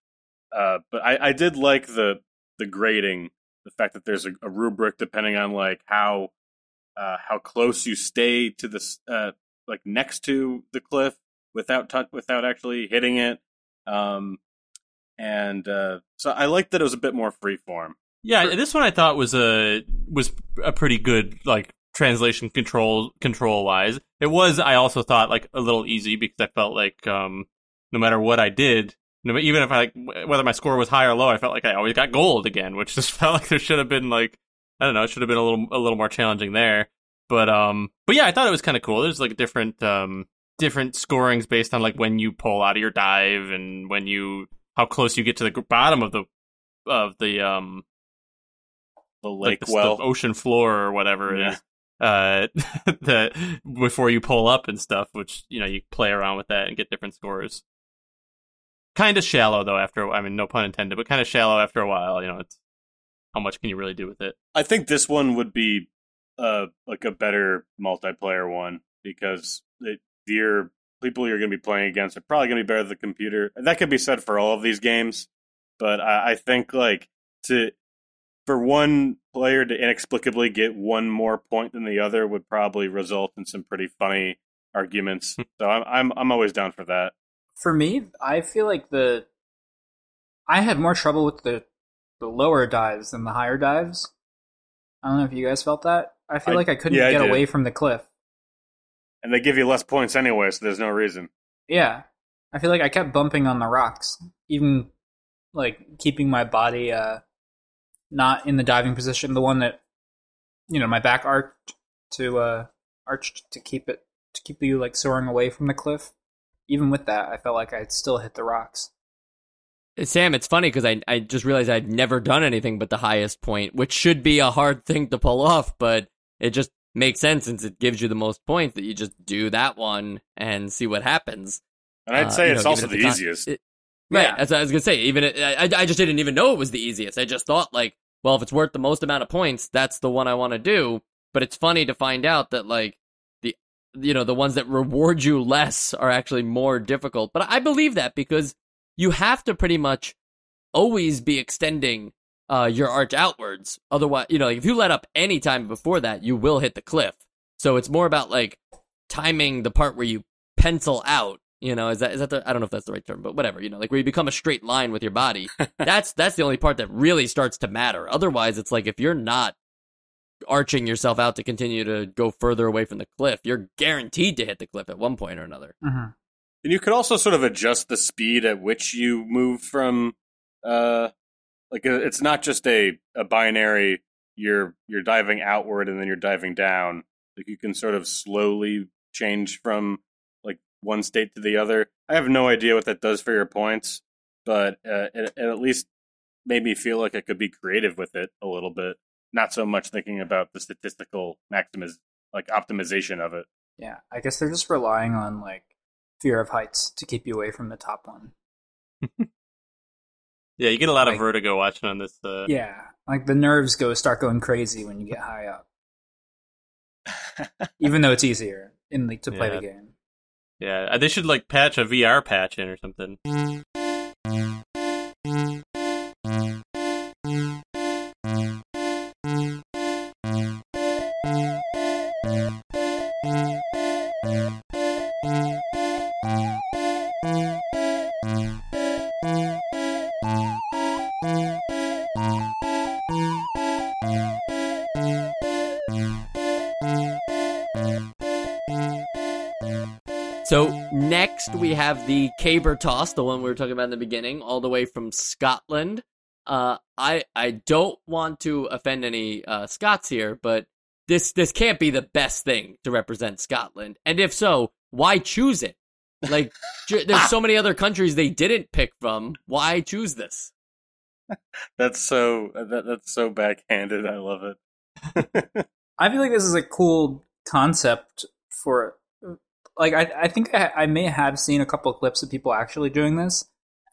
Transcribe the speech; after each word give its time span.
uh, 0.54 0.78
but 0.90 1.04
I, 1.04 1.28
I 1.28 1.33
did 1.33 1.57
like 1.57 1.87
the 1.87 2.20
the 2.59 2.66
grading 2.66 3.30
the 3.64 3.70
fact 3.70 3.94
that 3.94 4.04
there's 4.04 4.26
a, 4.26 4.33
a 4.42 4.48
rubric 4.48 4.98
depending 4.98 5.37
on 5.37 5.52
like 5.52 5.80
how 5.87 6.30
uh, 6.96 7.16
how 7.28 7.38
close 7.38 7.87
you 7.87 7.94
stay 7.94 8.50
to 8.50 8.68
this 8.68 9.00
uh, 9.09 9.33
like 9.66 9.80
next 9.85 10.20
to 10.20 10.62
the 10.72 10.80
cliff 10.80 11.16
without 11.54 11.88
tou 11.88 12.04
without 12.12 12.44
actually 12.44 12.88
hitting 12.88 13.16
it. 13.18 13.38
Um, 13.86 14.38
and 15.18 15.66
uh, 15.68 16.00
so 16.16 16.30
I 16.30 16.46
liked 16.46 16.72
that 16.72 16.80
it 16.80 16.84
was 16.84 16.94
a 16.94 16.98
bit 16.98 17.14
more 17.14 17.32
freeform. 17.32 17.92
Yeah, 18.22 18.46
this 18.46 18.74
one 18.74 18.82
I 18.82 18.90
thought 18.90 19.16
was 19.16 19.34
a 19.34 19.82
was 20.10 20.32
a 20.62 20.72
pretty 20.72 20.98
good 20.98 21.38
like 21.44 21.72
translation 21.94 22.50
control 22.50 23.12
control 23.20 23.64
wise. 23.64 24.00
It 24.20 24.26
was 24.26 24.58
I 24.58 24.74
also 24.74 25.02
thought 25.02 25.30
like 25.30 25.48
a 25.54 25.60
little 25.60 25.86
easy 25.86 26.16
because 26.16 26.36
I 26.40 26.46
felt 26.48 26.74
like 26.74 27.06
um 27.06 27.44
no 27.92 27.98
matter 27.98 28.18
what 28.18 28.40
I 28.40 28.48
did, 28.48 28.96
no 29.24 29.38
even 29.38 29.62
if 29.62 29.70
I 29.70 29.76
like 29.76 29.92
whether 30.26 30.42
my 30.42 30.52
score 30.52 30.76
was 30.76 30.88
high 30.88 31.04
or 31.04 31.14
low, 31.14 31.28
I 31.28 31.36
felt 31.38 31.52
like 31.52 31.64
I 31.64 31.74
always 31.74 31.94
got 31.94 32.12
gold 32.12 32.46
again, 32.46 32.76
which 32.76 32.94
just 32.94 33.12
felt 33.18 33.34
like 33.34 33.48
there 33.48 33.58
should 33.58 33.78
have 33.78 33.88
been 33.88 34.10
like 34.10 34.38
I 34.80 34.86
don't 34.86 34.94
know, 34.94 35.04
it 35.04 35.10
should 35.10 35.22
have 35.22 35.28
been 35.28 35.38
a 35.38 35.44
little 35.44 35.66
a 35.70 35.78
little 35.78 35.98
more 35.98 36.08
challenging 36.08 36.52
there. 36.52 36.88
But 37.28 37.48
um 37.48 37.90
but 38.06 38.16
yeah, 38.16 38.26
I 38.26 38.32
thought 38.32 38.48
it 38.48 38.52
was 38.52 38.62
kind 38.62 38.76
of 38.76 38.82
cool. 38.82 39.02
There's 39.02 39.20
like 39.20 39.36
different 39.36 39.82
um 39.82 40.26
different 40.58 40.94
scorings 40.96 41.46
based 41.46 41.74
on 41.74 41.82
like 41.82 41.96
when 41.96 42.18
you 42.18 42.32
pull 42.32 42.62
out 42.62 42.76
of 42.76 42.80
your 42.80 42.90
dive 42.90 43.50
and 43.50 43.88
when 43.90 44.06
you 44.06 44.46
how 44.76 44.86
close 44.86 45.16
you 45.16 45.24
get 45.24 45.36
to 45.38 45.44
the 45.50 45.62
bottom 45.68 46.02
of 46.02 46.12
the 46.12 46.24
of 46.86 47.14
the 47.18 47.40
um 47.40 47.84
The 49.22 49.28
like 49.30 49.60
lake 49.60 49.66
the, 49.66 49.72
well, 49.72 49.96
the 49.96 50.02
ocean 50.02 50.34
floor 50.34 50.72
or 50.74 50.92
whatever 50.92 51.36
Yeah. 51.36 51.52
is. 51.52 51.62
Uh, 52.00 52.46
that 53.02 53.32
before 53.78 54.10
you 54.10 54.20
pull 54.20 54.48
up 54.48 54.66
and 54.68 54.80
stuff, 54.80 55.08
which 55.12 55.44
you 55.48 55.60
know 55.60 55.66
you 55.66 55.80
play 55.90 56.10
around 56.10 56.36
with 56.36 56.48
that 56.48 56.66
and 56.68 56.76
get 56.76 56.90
different 56.90 57.14
scores. 57.14 57.62
Kind 58.96 59.16
of 59.16 59.24
shallow 59.24 59.64
though. 59.64 59.78
After 59.78 60.10
I 60.10 60.20
mean, 60.20 60.36
no 60.36 60.46
pun 60.46 60.64
intended, 60.64 60.96
but 60.96 61.08
kind 61.08 61.20
of 61.20 61.26
shallow 61.26 61.60
after 61.60 61.80
a 61.80 61.88
while. 61.88 62.20
You 62.22 62.28
know, 62.28 62.38
it's 62.40 62.58
how 63.34 63.40
much 63.40 63.60
can 63.60 63.70
you 63.70 63.76
really 63.76 63.94
do 63.94 64.06
with 64.06 64.20
it? 64.20 64.34
I 64.54 64.62
think 64.62 64.86
this 64.86 65.08
one 65.08 65.34
would 65.36 65.52
be 65.52 65.88
uh 66.38 66.66
like 66.86 67.04
a 67.04 67.10
better 67.12 67.64
multiplayer 67.80 68.52
one 68.52 68.80
because 69.04 69.62
it, 69.80 70.00
your 70.26 70.70
people 71.02 71.28
you're 71.28 71.38
going 71.38 71.50
to 71.50 71.56
be 71.56 71.60
playing 71.60 71.88
against 71.88 72.16
are 72.16 72.22
probably 72.22 72.48
going 72.48 72.58
to 72.58 72.64
be 72.64 72.66
better 72.66 72.82
than 72.82 72.88
the 72.90 72.96
computer. 72.96 73.52
That 73.56 73.78
could 73.78 73.90
be 73.90 73.98
said 73.98 74.22
for 74.22 74.38
all 74.38 74.54
of 74.54 74.62
these 74.62 74.80
games, 74.80 75.28
but 75.78 76.00
I, 76.00 76.32
I 76.32 76.34
think 76.37 76.72
like 76.72 77.08
to 77.44 77.72
for 78.46 78.58
one 78.58 79.16
player 79.32 79.64
to 79.64 79.74
inexplicably 79.74 80.50
get 80.50 80.74
one 80.74 81.08
more 81.10 81.38
point 81.38 81.72
than 81.72 81.84
the 81.84 81.98
other 81.98 82.26
would 82.26 82.48
probably 82.48 82.88
result 82.88 83.32
in 83.37 83.44
some 83.46 83.64
pretty 83.64 83.88
funny 83.98 84.38
arguments. 84.74 85.34
Hmm. 85.37 85.42
so 85.60 85.68
I'm 85.68 85.84
I'm 85.87 86.12
I'm 86.18 86.32
always 86.32 86.52
down 86.52 86.72
for 86.72 86.84
that. 86.84 87.12
For 87.56 87.72
me, 87.72 88.06
I 88.20 88.40
feel 88.40 88.66
like 88.66 88.90
the 88.90 89.26
I 90.48 90.60
had 90.62 90.78
more 90.78 90.94
trouble 90.94 91.24
with 91.24 91.42
the 91.42 91.64
the 92.20 92.26
lower 92.26 92.66
dives 92.66 93.10
than 93.10 93.24
the 93.24 93.32
higher 93.32 93.58
dives. 93.58 94.12
I 95.02 95.08
don't 95.08 95.18
know 95.18 95.24
if 95.24 95.32
you 95.32 95.46
guys 95.46 95.62
felt 95.62 95.82
that. 95.82 96.14
I 96.28 96.38
feel 96.38 96.54
I- 96.54 96.56
like 96.56 96.68
I 96.68 96.74
couldn't 96.76 96.96
yeah, 96.98 97.10
get 97.10 97.18
did. 97.20 97.28
away 97.28 97.44
from 97.46 97.64
the 97.64 97.70
cliff. 97.70 98.00
And 99.24 99.32
they 99.32 99.40
give 99.40 99.56
you 99.56 99.66
less 99.66 99.82
points 99.82 100.14
anyway, 100.14 100.50
so 100.50 100.64
there's 100.64 100.78
no 100.78 100.90
reason. 100.90 101.30
Yeah. 101.66 102.02
I 102.52 102.58
feel 102.58 102.68
like 102.70 102.82
I 102.82 102.90
kept 102.90 103.14
bumping 103.14 103.46
on 103.46 103.58
the 103.58 103.66
rocks, 103.66 104.22
even 104.48 104.90
like 105.54 105.98
keeping 105.98 106.28
my 106.28 106.44
body 106.44 106.92
uh 106.92 107.20
not 108.10 108.46
in 108.46 108.56
the 108.58 108.62
diving 108.62 108.94
position, 108.94 109.32
the 109.32 109.40
one 109.40 109.60
that 109.60 109.80
you 110.68 110.78
know, 110.78 110.87
my 110.87 111.00
back 111.00 111.24
arched 111.24 111.74
to 112.12 112.38
uh 112.38 112.66
arched 113.06 113.50
to 113.50 113.60
keep 113.60 113.88
it 113.88 114.04
to 114.34 114.42
keep 114.42 114.62
you 114.62 114.78
like 114.78 114.94
soaring 114.94 115.26
away 115.26 115.48
from 115.48 115.68
the 115.68 115.74
cliff. 115.74 116.10
Even 116.68 116.90
with 116.90 117.06
that, 117.06 117.28
I 117.28 117.38
felt 117.38 117.54
like 117.54 117.72
I'd 117.72 117.92
still 117.92 118.18
hit 118.18 118.34
the 118.34 118.44
rocks. 118.44 118.90
Sam, 120.02 120.34
it's 120.34 120.46
funny 120.46 120.68
because 120.68 120.84
I 120.84 121.00
I 121.08 121.20
just 121.20 121.46
realized 121.46 121.70
I'd 121.70 121.90
never 121.90 122.20
done 122.20 122.44
anything 122.44 122.78
but 122.78 122.90
the 122.90 122.98
highest 122.98 123.40
point, 123.40 123.74
which 123.74 123.92
should 123.92 124.22
be 124.22 124.40
a 124.40 124.50
hard 124.50 124.84
thing 124.84 125.08
to 125.08 125.18
pull 125.18 125.40
off, 125.40 125.78
but 125.78 126.08
it 126.40 126.50
just 126.50 126.70
makes 126.94 127.20
sense 127.20 127.44
since 127.44 127.64
it 127.64 127.78
gives 127.78 128.00
you 128.00 128.09
the 128.09 128.14
most 128.14 128.44
points 128.46 128.74
that 128.76 128.85
you 128.85 128.94
just 128.94 129.12
do 129.24 129.50
that 129.50 129.76
one 129.76 130.20
and 130.37 130.72
see 130.72 130.87
what 130.87 131.02
happens. 131.02 131.61
And 132.07 132.16
I'd 132.16 132.26
Uh, 132.26 132.30
say 132.30 132.48
you 132.48 132.54
it's 132.54 132.64
know, 132.64 132.70
also 132.70 132.87
the 132.87 132.96
the 132.98 133.09
easiest. 133.09 133.48
it- 133.48 133.61
right, 134.11 134.22
Yeah. 134.22 134.37
that's 134.37 134.50
what 134.50 134.59
I 134.59 134.61
was 134.61 134.70
gonna 134.70 134.80
say. 134.80 135.00
Even 135.02 135.24
it, 135.24 135.38
I 135.38 135.64
I 135.83 135.87
just 135.87 135.96
didn't 135.98 136.18
even 136.18 136.35
know 136.35 136.52
it 136.52 136.59
was 136.59 136.70
the 136.70 136.80
easiest. 136.80 137.18
I 137.18 137.24
just 137.24 137.46
thought 137.46 137.72
like, 137.72 137.94
well, 138.22 138.37
if 138.37 138.42
it's 138.42 138.52
worth 138.52 138.72
the 138.72 138.78
most 138.78 139.02
amount 139.02 139.22
of 139.22 139.28
points, 139.28 139.68
that's 139.68 139.98
the 139.98 140.11
one 140.11 140.28
I 140.28 140.35
want 140.35 140.52
to 140.52 140.59
do. 140.59 141.02
But 141.33 141.42
it's 141.42 141.57
funny 141.57 141.85
to 141.87 141.94
find 141.94 142.24
out 142.24 142.50
that 142.50 142.66
like 142.66 142.96
the 143.42 143.57
you 143.98 144.14
know 144.14 144.24
the 144.24 144.35
ones 144.35 144.54
that 144.54 144.66
reward 144.68 145.24
you 145.24 145.42
less 145.42 145.94
are 145.94 146.11
actually 146.11 146.42
more 146.42 146.78
difficult. 146.78 147.33
But 147.33 147.46
I 147.50 147.59
believe 147.59 147.94
that 147.96 148.14
because 148.14 148.54
you 148.96 149.11
have 149.11 149.42
to 149.44 149.54
pretty 149.54 149.78
much 149.78 150.14
always 150.72 151.20
be 151.20 151.38
extending 151.38 152.12
uh, 152.48 152.70
your 152.72 152.88
arch 152.88 153.14
outwards. 153.14 153.78
Otherwise, 153.90 154.26
you 154.28 154.38
know, 154.38 154.46
like, 154.46 154.59
if 154.59 154.64
you 154.64 154.74
let 154.74 154.90
up 154.90 155.07
any 155.14 155.40
time 155.40 155.68
before 155.68 156.00
that, 156.00 156.22
you 156.22 156.37
will 156.37 156.59
hit 156.59 156.74
the 156.74 156.83
cliff. 156.83 157.14
So 157.59 157.76
it's 157.76 157.88
more 157.88 158.07
about 158.07 158.30
like 158.30 158.59
timing 159.09 159.62
the 159.62 159.70
part 159.70 159.96
where 159.96 160.07
you 160.07 160.24
pencil 160.57 161.02
out. 161.07 161.40
You 161.61 161.74
know, 161.74 161.88
is 161.88 162.00
that 162.00 162.12
is 162.12 162.20
that 162.20 162.28
the 162.28 162.46
I 162.46 162.52
don't 162.52 162.61
know 162.61 162.66
if 162.66 162.70
that's 162.70 162.85
the 162.85 162.92
right 162.92 163.07
term, 163.07 163.22
but 163.22 163.35
whatever. 163.35 163.62
You 163.62 163.70
know, 163.70 163.78
like 163.78 163.90
where 163.90 163.98
you 163.98 164.04
become 164.04 164.28
a 164.28 164.33
straight 164.33 164.62
line 164.62 164.92
with 164.92 165.02
your 165.02 165.12
body. 165.12 165.48
that's 165.78 166.12
that's 166.12 166.37
the 166.37 166.42
only 166.42 166.59
part 166.59 166.76
that 166.76 166.90
really 166.90 167.26
starts 167.26 167.57
to 167.59 167.68
matter. 167.68 168.11
Otherwise, 168.11 168.59
it's 168.59 168.70
like 168.70 168.87
if 168.87 169.00
you're 169.00 169.14
not 169.14 169.57
arching 170.48 170.87
yourself 170.87 171.18
out 171.18 171.37
to 171.37 171.42
continue 171.42 171.85
to 171.85 172.07
go 172.07 172.30
further 172.30 172.66
away 172.66 172.85
from 172.85 172.98
the 172.98 173.07
cliff, 173.16 173.40
you're 173.44 173.68
guaranteed 173.78 174.37
to 174.37 174.44
hit 174.44 174.59
the 174.59 174.66
cliff 174.66 174.88
at 174.88 174.98
one 174.98 175.16
point 175.16 175.38
or 175.38 175.44
another. 175.44 175.74
Mm-hmm. 175.83 176.11
And 176.64 176.72
you 176.72 176.80
could 176.80 176.92
also 176.92 177.16
sort 177.16 177.35
of 177.35 177.42
adjust 177.42 177.88
the 177.88 177.96
speed 177.96 178.44
at 178.44 178.61
which 178.61 178.94
you 178.94 179.24
move 179.26 179.61
from, 179.61 180.14
uh, 180.64 181.11
like 181.70 181.87
uh, 181.87 182.00
it's 182.00 182.20
not 182.20 182.42
just 182.42 182.66
a, 182.66 182.98
a 183.14 183.24
binary. 183.24 184.03
You're 184.37 184.74
you're 184.87 185.03
diving 185.03 185.42
outward 185.42 185.88
and 185.88 185.98
then 185.98 186.07
you're 186.07 186.16
diving 186.16 186.55
down. 186.55 187.05
Like 187.37 187.48
you 187.48 187.59
can 187.59 187.74
sort 187.74 187.94
of 187.94 188.07
slowly 188.07 188.88
change 189.12 189.61
from 189.62 189.98
like 190.42 190.59
one 190.81 191.03
state 191.03 191.35
to 191.35 191.40
the 191.40 191.57
other. 191.57 191.90
I 192.09 192.14
have 192.14 192.29
no 192.29 192.48
idea 192.48 192.74
what 192.74 192.85
that 192.85 193.00
does 193.00 193.20
for 193.20 193.33
your 193.33 193.46
points, 193.46 194.03
but 194.44 194.74
uh, 194.87 195.09
it, 195.14 195.33
it 195.37 195.48
at 195.48 195.59
least 195.59 195.87
made 196.46 196.62
me 196.62 196.74
feel 196.74 196.98
like 197.00 197.14
I 197.14 197.20
could 197.20 197.38
be 197.38 197.48
creative 197.48 197.96
with 197.96 198.14
it 198.14 198.31
a 198.42 198.46
little 198.46 198.70
bit. 198.70 198.96
Not 199.33 199.53
so 199.53 199.66
much 199.66 199.88
thinking 199.88 200.20
about 200.20 200.53
the 200.53 200.61
statistical 200.61 201.38
maximiz 201.53 201.92
like 202.33 202.48
optimization 202.48 203.20
of 203.20 203.33
it. 203.35 203.46
Yeah, 203.79 203.98
I 204.12 204.20
guess 204.20 204.38
they're 204.38 204.50
just 204.50 204.70
relying 204.70 205.14
on 205.14 205.40
like 205.40 205.64
fear 206.20 206.40
of 206.40 206.50
heights 206.50 206.90
to 206.90 207.07
keep 207.07 207.27
you 207.27 207.35
away 207.35 207.50
from 207.50 207.68
the 207.68 207.77
top 207.77 208.03
one. 208.05 208.33
Yeah, 210.58 210.70
you 210.70 210.78
get 210.78 210.88
a 210.88 210.92
lot 210.92 211.08
of 211.08 211.18
vertigo 211.18 211.56
watching 211.56 211.88
on 211.88 211.98
this. 211.98 212.18
Uh, 212.24 212.46
Yeah, 212.48 212.74
like 213.08 213.26
the 213.26 213.34
nerves 213.34 213.76
go 213.76 213.92
start 213.94 214.20
going 214.20 214.40
crazy 214.40 214.84
when 214.84 215.00
you 215.00 215.06
get 215.06 215.18
high 215.18 215.46
up. 215.46 215.66
Even 217.80 218.02
though 218.02 218.12
it's 218.12 218.24
easier 218.24 218.72
in 218.90 219.06
the, 219.08 219.16
to 219.18 219.32
play 219.32 219.48
Yeah. 219.48 219.54
the 219.56 219.60
game. 219.60 219.88
yeah. 220.60 220.96
They 220.98 221.08
should 221.08 221.26
like 221.26 221.48
patch 221.48 221.76
a 221.78 221.84
VR 221.84 222.24
patch 222.24 222.58
in 222.58 222.68
or 222.68 222.76
something. 222.76 223.18
Next 250.94 251.54
we 251.54 251.74
have 251.74 252.07
the 252.07 252.30
caber 252.38 252.76
toss, 252.76 253.12
the 253.12 253.24
one 253.24 253.42
we 253.42 253.50
were 253.50 253.54
talking 253.54 253.72
about 253.72 253.85
in 253.85 253.90
the 253.90 253.96
beginning, 253.96 254.40
all 254.40 254.61
the 254.61 254.68
way 254.68 254.85
from 254.85 255.12
Scotland. 255.12 256.02
Uh, 256.46 256.78
I 256.96 257.24
I 257.35 257.50
don't 257.50 257.98
want 258.07 258.40
to 258.40 258.66
offend 258.66 259.04
any 259.04 259.44
uh, 259.44 259.66
Scots 259.66 260.09
here, 260.09 260.38
but 260.40 260.66
this 261.09 261.33
this 261.33 261.52
can't 261.52 261.78
be 261.78 261.90
the 261.90 262.02
best 262.02 262.44
thing 262.44 262.76
to 262.85 262.90
represent 262.90 263.40
Scotland. 263.40 263.98
And 264.07 264.20
if 264.20 264.33
so, 264.33 264.72
why 264.90 265.18
choose 265.18 265.62
it? 265.62 265.76
Like, 266.28 266.52
ju- 266.88 267.04
there's 267.04 267.28
so 267.28 267.40
many 267.40 267.57
other 267.57 267.74
countries 267.74 268.14
they 268.14 268.30
didn't 268.30 268.72
pick 268.72 268.92
from. 269.00 269.35
Why 269.46 269.80
choose 269.80 270.14
this? 270.14 270.52
That's 271.78 272.00
so 272.00 272.50
that, 272.54 272.85
that's 272.87 273.12
so 273.12 273.30
backhanded. 273.30 274.07
I 274.07 274.18
love 274.18 274.42
it. 274.44 275.66
I 275.98 276.11
feel 276.11 276.20
like 276.20 276.33
this 276.33 276.44
is 276.44 276.54
a 276.54 276.62
cool 276.62 277.24
concept 277.48 278.26
for 278.62 278.96
like 279.76 279.94
I 279.94 280.10
I 280.22 280.28
think 280.28 280.54
I, 280.54 280.70
I 280.76 280.87
may 280.87 281.04
have 281.04 281.38
seen 281.38 281.60
a 281.60 281.66
couple 281.66 281.92
of 281.92 281.98
clips 281.98 282.22
of 282.22 282.30
people 282.30 282.52
actually 282.52 282.90
doing 282.90 283.16
this, 283.16 283.44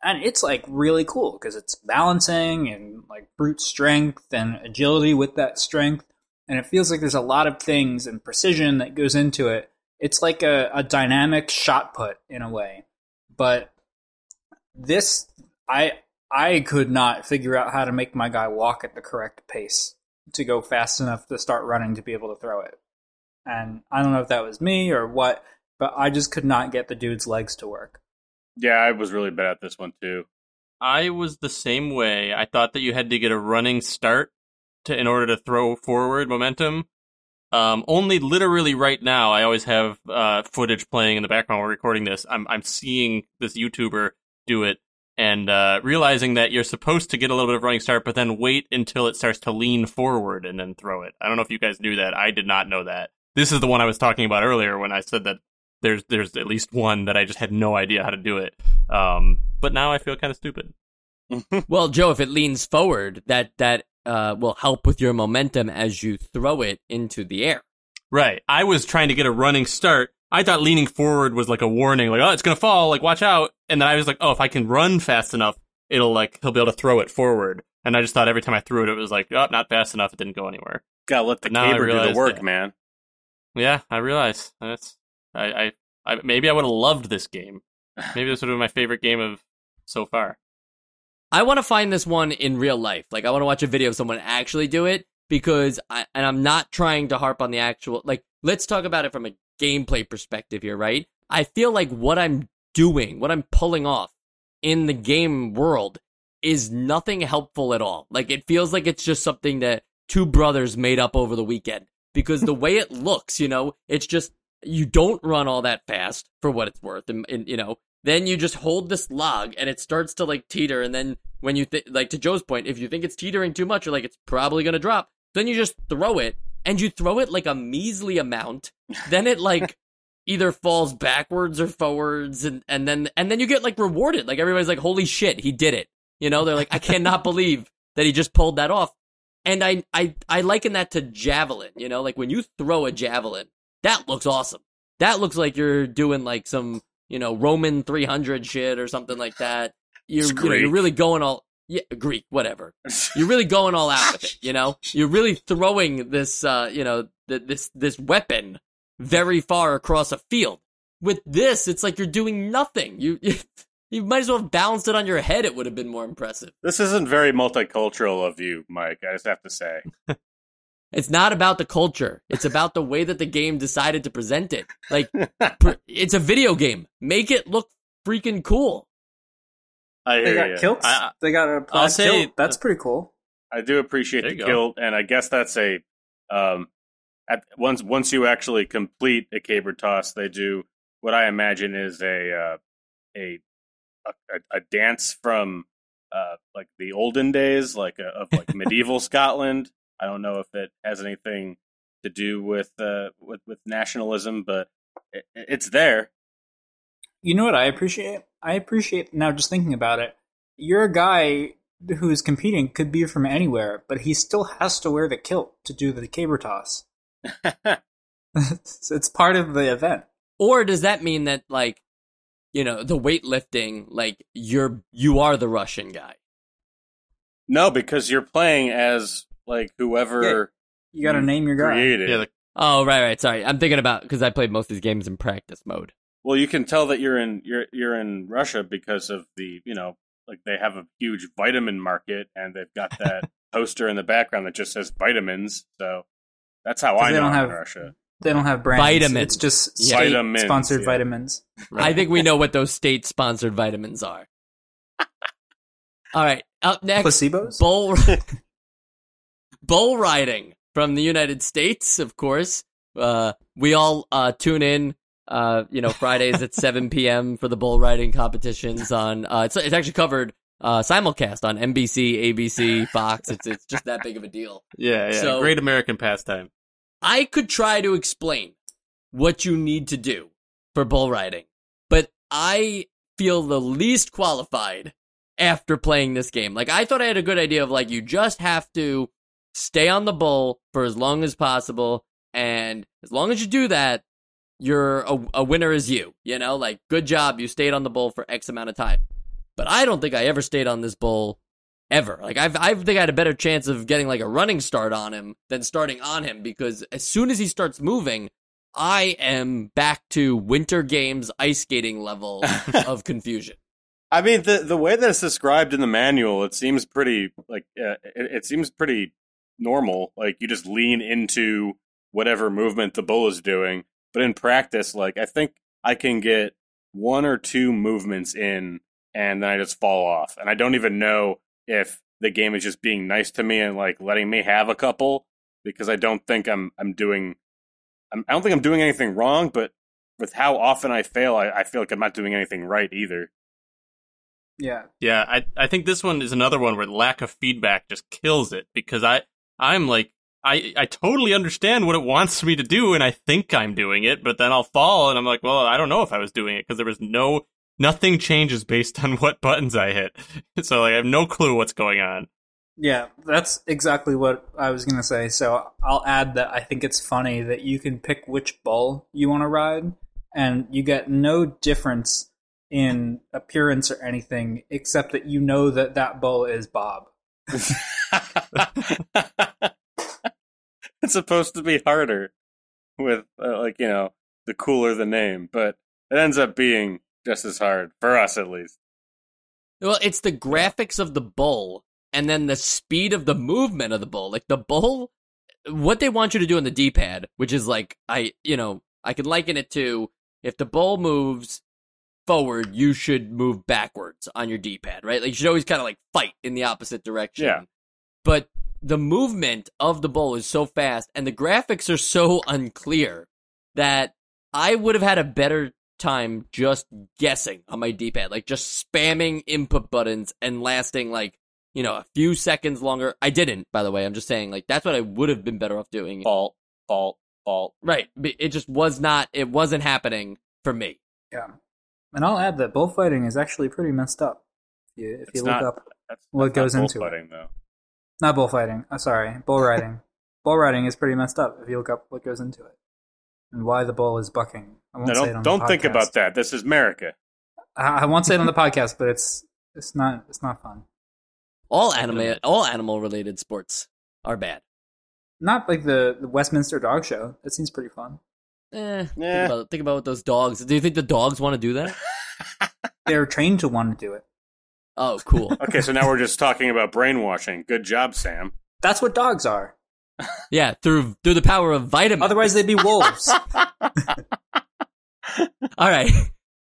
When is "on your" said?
164.95-165.19, 404.35-404.57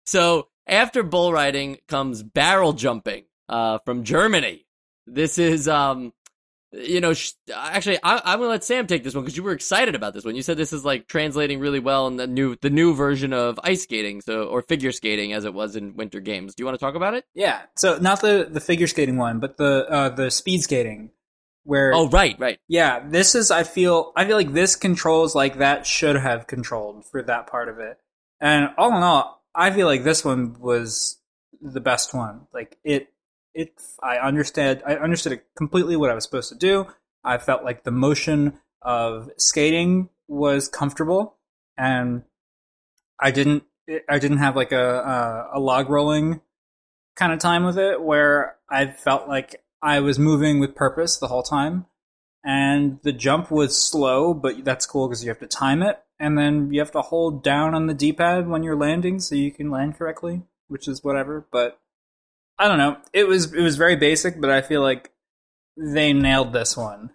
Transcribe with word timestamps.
So 0.06 0.50
after 0.68 1.04
bull 1.04 1.32
riding 1.32 1.78
comes 1.88 2.24
barrel 2.24 2.74
jumping 2.74 3.26
uh, 3.50 3.80
from 3.86 4.04
Germany. 4.04 4.66
This 5.06 5.38
is, 5.38 5.70
um, 5.70 6.12
you 6.72 7.00
know, 7.02 7.14
sh- 7.14 7.32
actually, 7.54 7.98
I- 8.04 8.22
I'm 8.26 8.40
gonna 8.40 8.50
let 8.50 8.64
Sam 8.64 8.88
take 8.88 9.04
this 9.04 9.16
one 9.16 9.24
because 9.24 9.38
you 9.38 9.44
were 9.44 9.54
excited 9.54 9.96
about 9.96 10.14
this 10.14 10.26
one. 10.26 10.36
You 10.36 10.42
said 10.42 10.58
this 10.58 10.74
is 10.74 10.84
like 10.84 11.08
translating 11.08 11.60
really 11.60 11.80
well 11.80 12.08
in 12.08 12.18
the 12.18 12.28
new 12.28 12.56
the 12.62 12.70
new 12.70 12.94
version 12.94 13.32
of 13.34 13.60
ice 13.64 13.84
skating, 13.84 14.22
so 14.22 14.44
or 14.46 14.62
figure 14.62 14.92
skating 14.92 15.34
as 15.34 15.46
it 15.46 15.54
was 15.54 15.76
in 15.76 15.96
Winter 15.96 16.20
Games. 16.20 16.56
Do 16.56 16.62
you 16.62 16.66
want 16.66 16.78
to 16.80 16.86
talk 16.86 16.96
about 16.96 17.14
it? 17.14 17.26
yeah. 17.34 17.62
So 17.78 17.98
not 18.00 18.22
the 18.22 18.48
the 18.50 18.60
figure 18.60 18.88
skating 18.88 19.18
one, 19.18 19.40
but 19.40 19.58
the 19.58 19.86
uh, 19.90 20.10
the 20.10 20.30
speed 20.30 20.62
skating, 20.62 21.12
where 21.64 21.94
Oh, 21.94 22.10
right, 22.10 22.38
right. 22.40 22.60
Yeah, 22.68 23.00
this 23.08 23.34
is 23.36 23.50
I 23.52 23.64
feel 23.64 24.12
I 24.16 24.26
feel 24.26 24.36
like 24.38 24.54
this 24.54 24.76
controls 24.76 25.36
like 25.36 25.60
that 25.60 25.86
should 25.88 26.16
have 26.18 26.48
controlled 26.48 27.06
for 27.06 27.24
that 27.24 27.48
part 27.48 27.70
of 27.70 27.80
it. 27.80 27.98
And 28.42 28.70
all 28.78 28.90
in 28.96 29.04
all, 29.04 29.42
I 29.56 29.72
feel 29.72 29.88
like 29.88 30.04
this 30.04 30.24
one 30.26 30.60
was 30.60 31.20
the 31.62 31.80
best 31.82 32.14
one. 32.14 32.48
Like 32.54 32.78
it 32.84 33.08
it 33.58 33.82
I 34.02 34.18
understand 34.18 34.84
I 34.86 34.96
understood 34.96 35.34
it 35.34 35.46
completely 35.56 35.96
what 35.96 36.10
I 36.10 36.14
was 36.14 36.24
supposed 36.24 36.50
to 36.50 36.56
do. 36.56 36.88
I 37.24 37.38
felt 37.40 37.64
like 37.64 37.84
the 37.84 37.92
motion 37.92 38.60
of 38.82 39.30
skating 39.38 40.10
was 40.28 40.70
comfortable 40.70 41.36
and 41.78 42.24
I 43.20 43.32
didn't 43.32 43.64
I 44.08 44.20
didn't 44.20 44.38
have 44.38 44.56
like 44.56 44.72
a 44.72 45.50
a, 45.54 45.58
a 45.58 45.60
log 45.60 45.90
rolling 45.90 46.42
kind 47.16 47.34
of 47.34 47.40
time 47.40 47.66
with 47.66 47.80
it 47.80 48.02
where 48.02 48.58
I 48.70 48.86
felt 48.86 49.28
like 49.28 49.64
I 49.82 50.00
was 50.02 50.20
moving 50.20 50.60
with 50.60 50.76
purpose 50.76 51.18
the 51.18 51.28
whole 51.28 51.44
time 51.44 51.88
and 52.44 53.00
the 53.02 53.12
jump 53.12 53.50
was 53.50 53.78
slow, 53.78 54.34
but 54.34 54.64
that's 54.64 54.86
cool 54.86 55.08
because 55.08 55.24
you 55.24 55.30
have 55.30 55.40
to 55.40 55.48
time 55.48 55.82
it, 55.84 56.00
and 56.18 56.38
then 56.38 56.72
you 56.72 56.80
have 56.80 56.92
to 56.92 57.02
hold 57.02 57.44
down 57.44 57.76
on 57.76 57.88
the 57.88 57.94
D-pad 57.94 58.48
when 58.48 58.64
you're 58.64 58.78
landing 58.78 59.20
so 59.20 59.36
you 59.36 59.52
can 59.52 59.70
land 59.70 59.98
correctly, 59.98 60.44
which 60.70 60.88
is 60.88 61.04
whatever. 61.04 61.46
But 61.52 61.80
I 62.60 62.68
don't 62.68 62.78
know. 62.78 62.98
It 63.14 63.28
was 63.28 63.54
it 63.54 63.62
was 63.62 63.78
very 63.78 63.96
basic, 63.96 64.40
but 64.42 64.50
I 64.50 64.62
feel 64.62 64.82
like 64.82 65.12
they 65.78 66.14
nailed 66.14 66.54
this 66.54 66.76
one. 66.76 67.12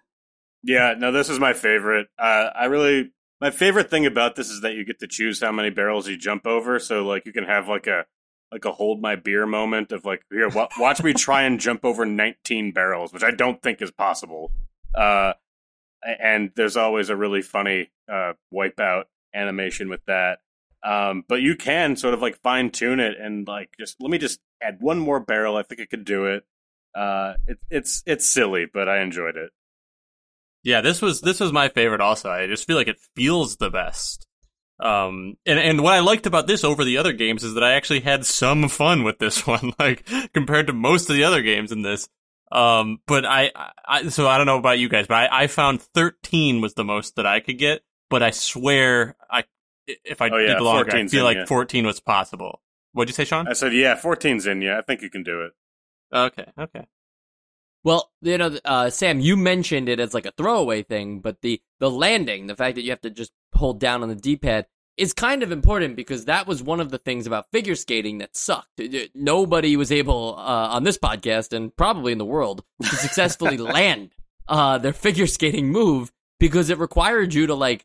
Yeah, 0.62 0.94
no, 0.96 1.10
this 1.10 1.28
is 1.28 1.40
my 1.40 1.52
favorite. 1.52 2.08
Uh, 2.18 2.50
I 2.54 2.66
really 2.66 3.12
my 3.40 3.50
favorite 3.50 3.90
thing 3.90 4.06
about 4.06 4.36
this 4.36 4.50
is 4.50 4.60
that 4.60 4.74
you 4.74 4.84
get 4.84 5.00
to 5.00 5.08
choose 5.08 5.40
how 5.40 5.50
many 5.50 5.70
barrels 5.70 6.08
you 6.08 6.16
jump 6.16 6.46
over. 6.46 6.78
So 6.78 7.04
like 7.04 7.26
you 7.26 7.32
can 7.32 7.44
have 7.44 7.68
like 7.68 7.88
a 7.88 8.06
like 8.52 8.64
a 8.64 8.72
hold 8.72 9.00
my 9.00 9.16
beer 9.16 9.46
moment 9.46 9.90
of 9.90 10.04
like 10.04 10.22
here 10.30 10.48
wa- 10.48 10.68
watch 10.78 11.02
me 11.02 11.12
try 11.12 11.42
and 11.42 11.58
jump 11.58 11.84
over 11.84 12.06
19 12.06 12.72
barrels, 12.72 13.12
which 13.12 13.24
I 13.24 13.32
don't 13.32 13.60
think 13.60 13.82
is 13.82 13.90
possible. 13.90 14.52
Uh, 14.94 15.32
and 16.04 16.52
there's 16.54 16.76
always 16.76 17.08
a 17.08 17.16
really 17.16 17.42
funny 17.42 17.90
uh, 18.12 18.34
wipeout 18.54 19.04
animation 19.34 19.88
with 19.88 20.04
that. 20.06 20.38
Um, 20.84 21.24
but 21.28 21.40
you 21.42 21.54
can 21.56 21.96
sort 21.96 22.14
of 22.14 22.22
like 22.22 22.40
fine 22.42 22.70
tune 22.70 22.98
it 23.00 23.16
and 23.18 23.46
like 23.46 23.70
just 23.78 23.96
let 24.00 24.10
me 24.10 24.18
just 24.18 24.40
add 24.62 24.78
one 24.80 24.98
more 24.98 25.20
barrel. 25.20 25.56
I 25.56 25.62
think 25.62 25.80
I 25.80 25.86
could 25.86 26.04
do 26.04 26.26
it. 26.26 26.44
Uh, 26.94 27.34
it, 27.46 27.58
it's 27.70 28.02
it's 28.06 28.26
silly, 28.26 28.66
but 28.72 28.88
I 28.88 29.00
enjoyed 29.00 29.36
it. 29.36 29.50
Yeah, 30.64 30.80
this 30.80 31.00
was 31.00 31.20
this 31.20 31.40
was 31.40 31.52
my 31.52 31.68
favorite. 31.68 32.00
Also, 32.00 32.30
I 32.30 32.46
just 32.46 32.66
feel 32.66 32.76
like 32.76 32.88
it 32.88 33.00
feels 33.14 33.56
the 33.56 33.70
best. 33.70 34.26
Um, 34.80 35.36
and 35.46 35.58
and 35.58 35.80
what 35.80 35.94
I 35.94 36.00
liked 36.00 36.26
about 36.26 36.46
this 36.46 36.64
over 36.64 36.84
the 36.84 36.98
other 36.98 37.12
games 37.12 37.44
is 37.44 37.54
that 37.54 37.62
I 37.62 37.72
actually 37.74 38.00
had 38.00 38.26
some 38.26 38.68
fun 38.68 39.04
with 39.04 39.18
this 39.18 39.46
one, 39.46 39.72
like 39.78 40.08
compared 40.34 40.66
to 40.66 40.72
most 40.72 41.08
of 41.08 41.16
the 41.16 41.24
other 41.24 41.42
games 41.42 41.72
in 41.72 41.82
this. 41.82 42.08
Um, 42.50 42.98
but 43.06 43.24
I, 43.24 43.50
I 43.86 44.08
so 44.08 44.28
I 44.28 44.36
don't 44.36 44.46
know 44.46 44.58
about 44.58 44.78
you 44.78 44.88
guys, 44.88 45.06
but 45.06 45.14
I, 45.14 45.44
I 45.44 45.46
found 45.46 45.80
thirteen 45.80 46.60
was 46.60 46.74
the 46.74 46.84
most 46.84 47.16
that 47.16 47.26
I 47.26 47.40
could 47.40 47.58
get. 47.58 47.82
But 48.10 48.22
I 48.22 48.30
swear, 48.30 49.16
I 49.30 49.44
if 49.86 50.20
I 50.22 50.28
Oh, 50.30 50.36
yeah, 50.38 50.54
did 50.54 50.60
longer, 50.62 50.90
I 50.96 51.06
feel 51.06 51.20
in 51.20 51.24
like 51.24 51.36
ya. 51.38 51.46
fourteen 51.46 51.86
was 51.86 52.00
possible. 52.00 52.60
What'd 52.92 53.08
you 53.08 53.14
say, 53.14 53.24
Sean? 53.24 53.48
I 53.48 53.54
said, 53.54 53.72
yeah, 53.72 53.96
14's 53.96 54.46
in 54.46 54.60
you. 54.60 54.74
I 54.74 54.82
think 54.82 55.00
you 55.00 55.08
can 55.08 55.22
do 55.22 55.40
it. 55.44 55.52
Okay, 56.14 56.44
okay. 56.58 56.84
Well, 57.84 58.10
you 58.20 58.36
know, 58.38 58.58
uh, 58.66 58.90
Sam, 58.90 59.18
you 59.18 59.36
mentioned 59.36 59.88
it 59.88 59.98
as 59.98 60.12
like 60.14 60.26
a 60.26 60.30
throwaway 60.32 60.82
thing, 60.82 61.20
but 61.20 61.40
the 61.40 61.60
the 61.80 61.90
landing, 61.90 62.46
the 62.46 62.54
fact 62.54 62.76
that 62.76 62.82
you 62.82 62.90
have 62.90 63.00
to 63.00 63.10
just 63.10 63.32
hold 63.54 63.80
down 63.80 64.02
on 64.02 64.08
the 64.08 64.14
D-pad, 64.14 64.66
is 64.96 65.12
kind 65.12 65.42
of 65.42 65.50
important 65.50 65.96
because 65.96 66.26
that 66.26 66.46
was 66.46 66.62
one 66.62 66.80
of 66.80 66.90
the 66.90 66.98
things 66.98 67.26
about 67.26 67.50
figure 67.50 67.74
skating 67.74 68.18
that 68.18 68.36
sucked. 68.36 68.80
Nobody 69.14 69.76
was 69.76 69.90
able 69.90 70.36
uh, 70.38 70.68
on 70.68 70.84
this 70.84 70.98
podcast 70.98 71.52
and 71.56 71.74
probably 71.74 72.12
in 72.12 72.18
the 72.18 72.24
world 72.26 72.62
to 72.82 72.88
successfully 72.88 73.56
land 73.58 74.10
uh, 74.46 74.78
their 74.78 74.92
figure 74.92 75.26
skating 75.26 75.70
move 75.70 76.12
because 76.38 76.68
it 76.70 76.78
required 76.78 77.32
you 77.34 77.46
to 77.46 77.54
like 77.54 77.84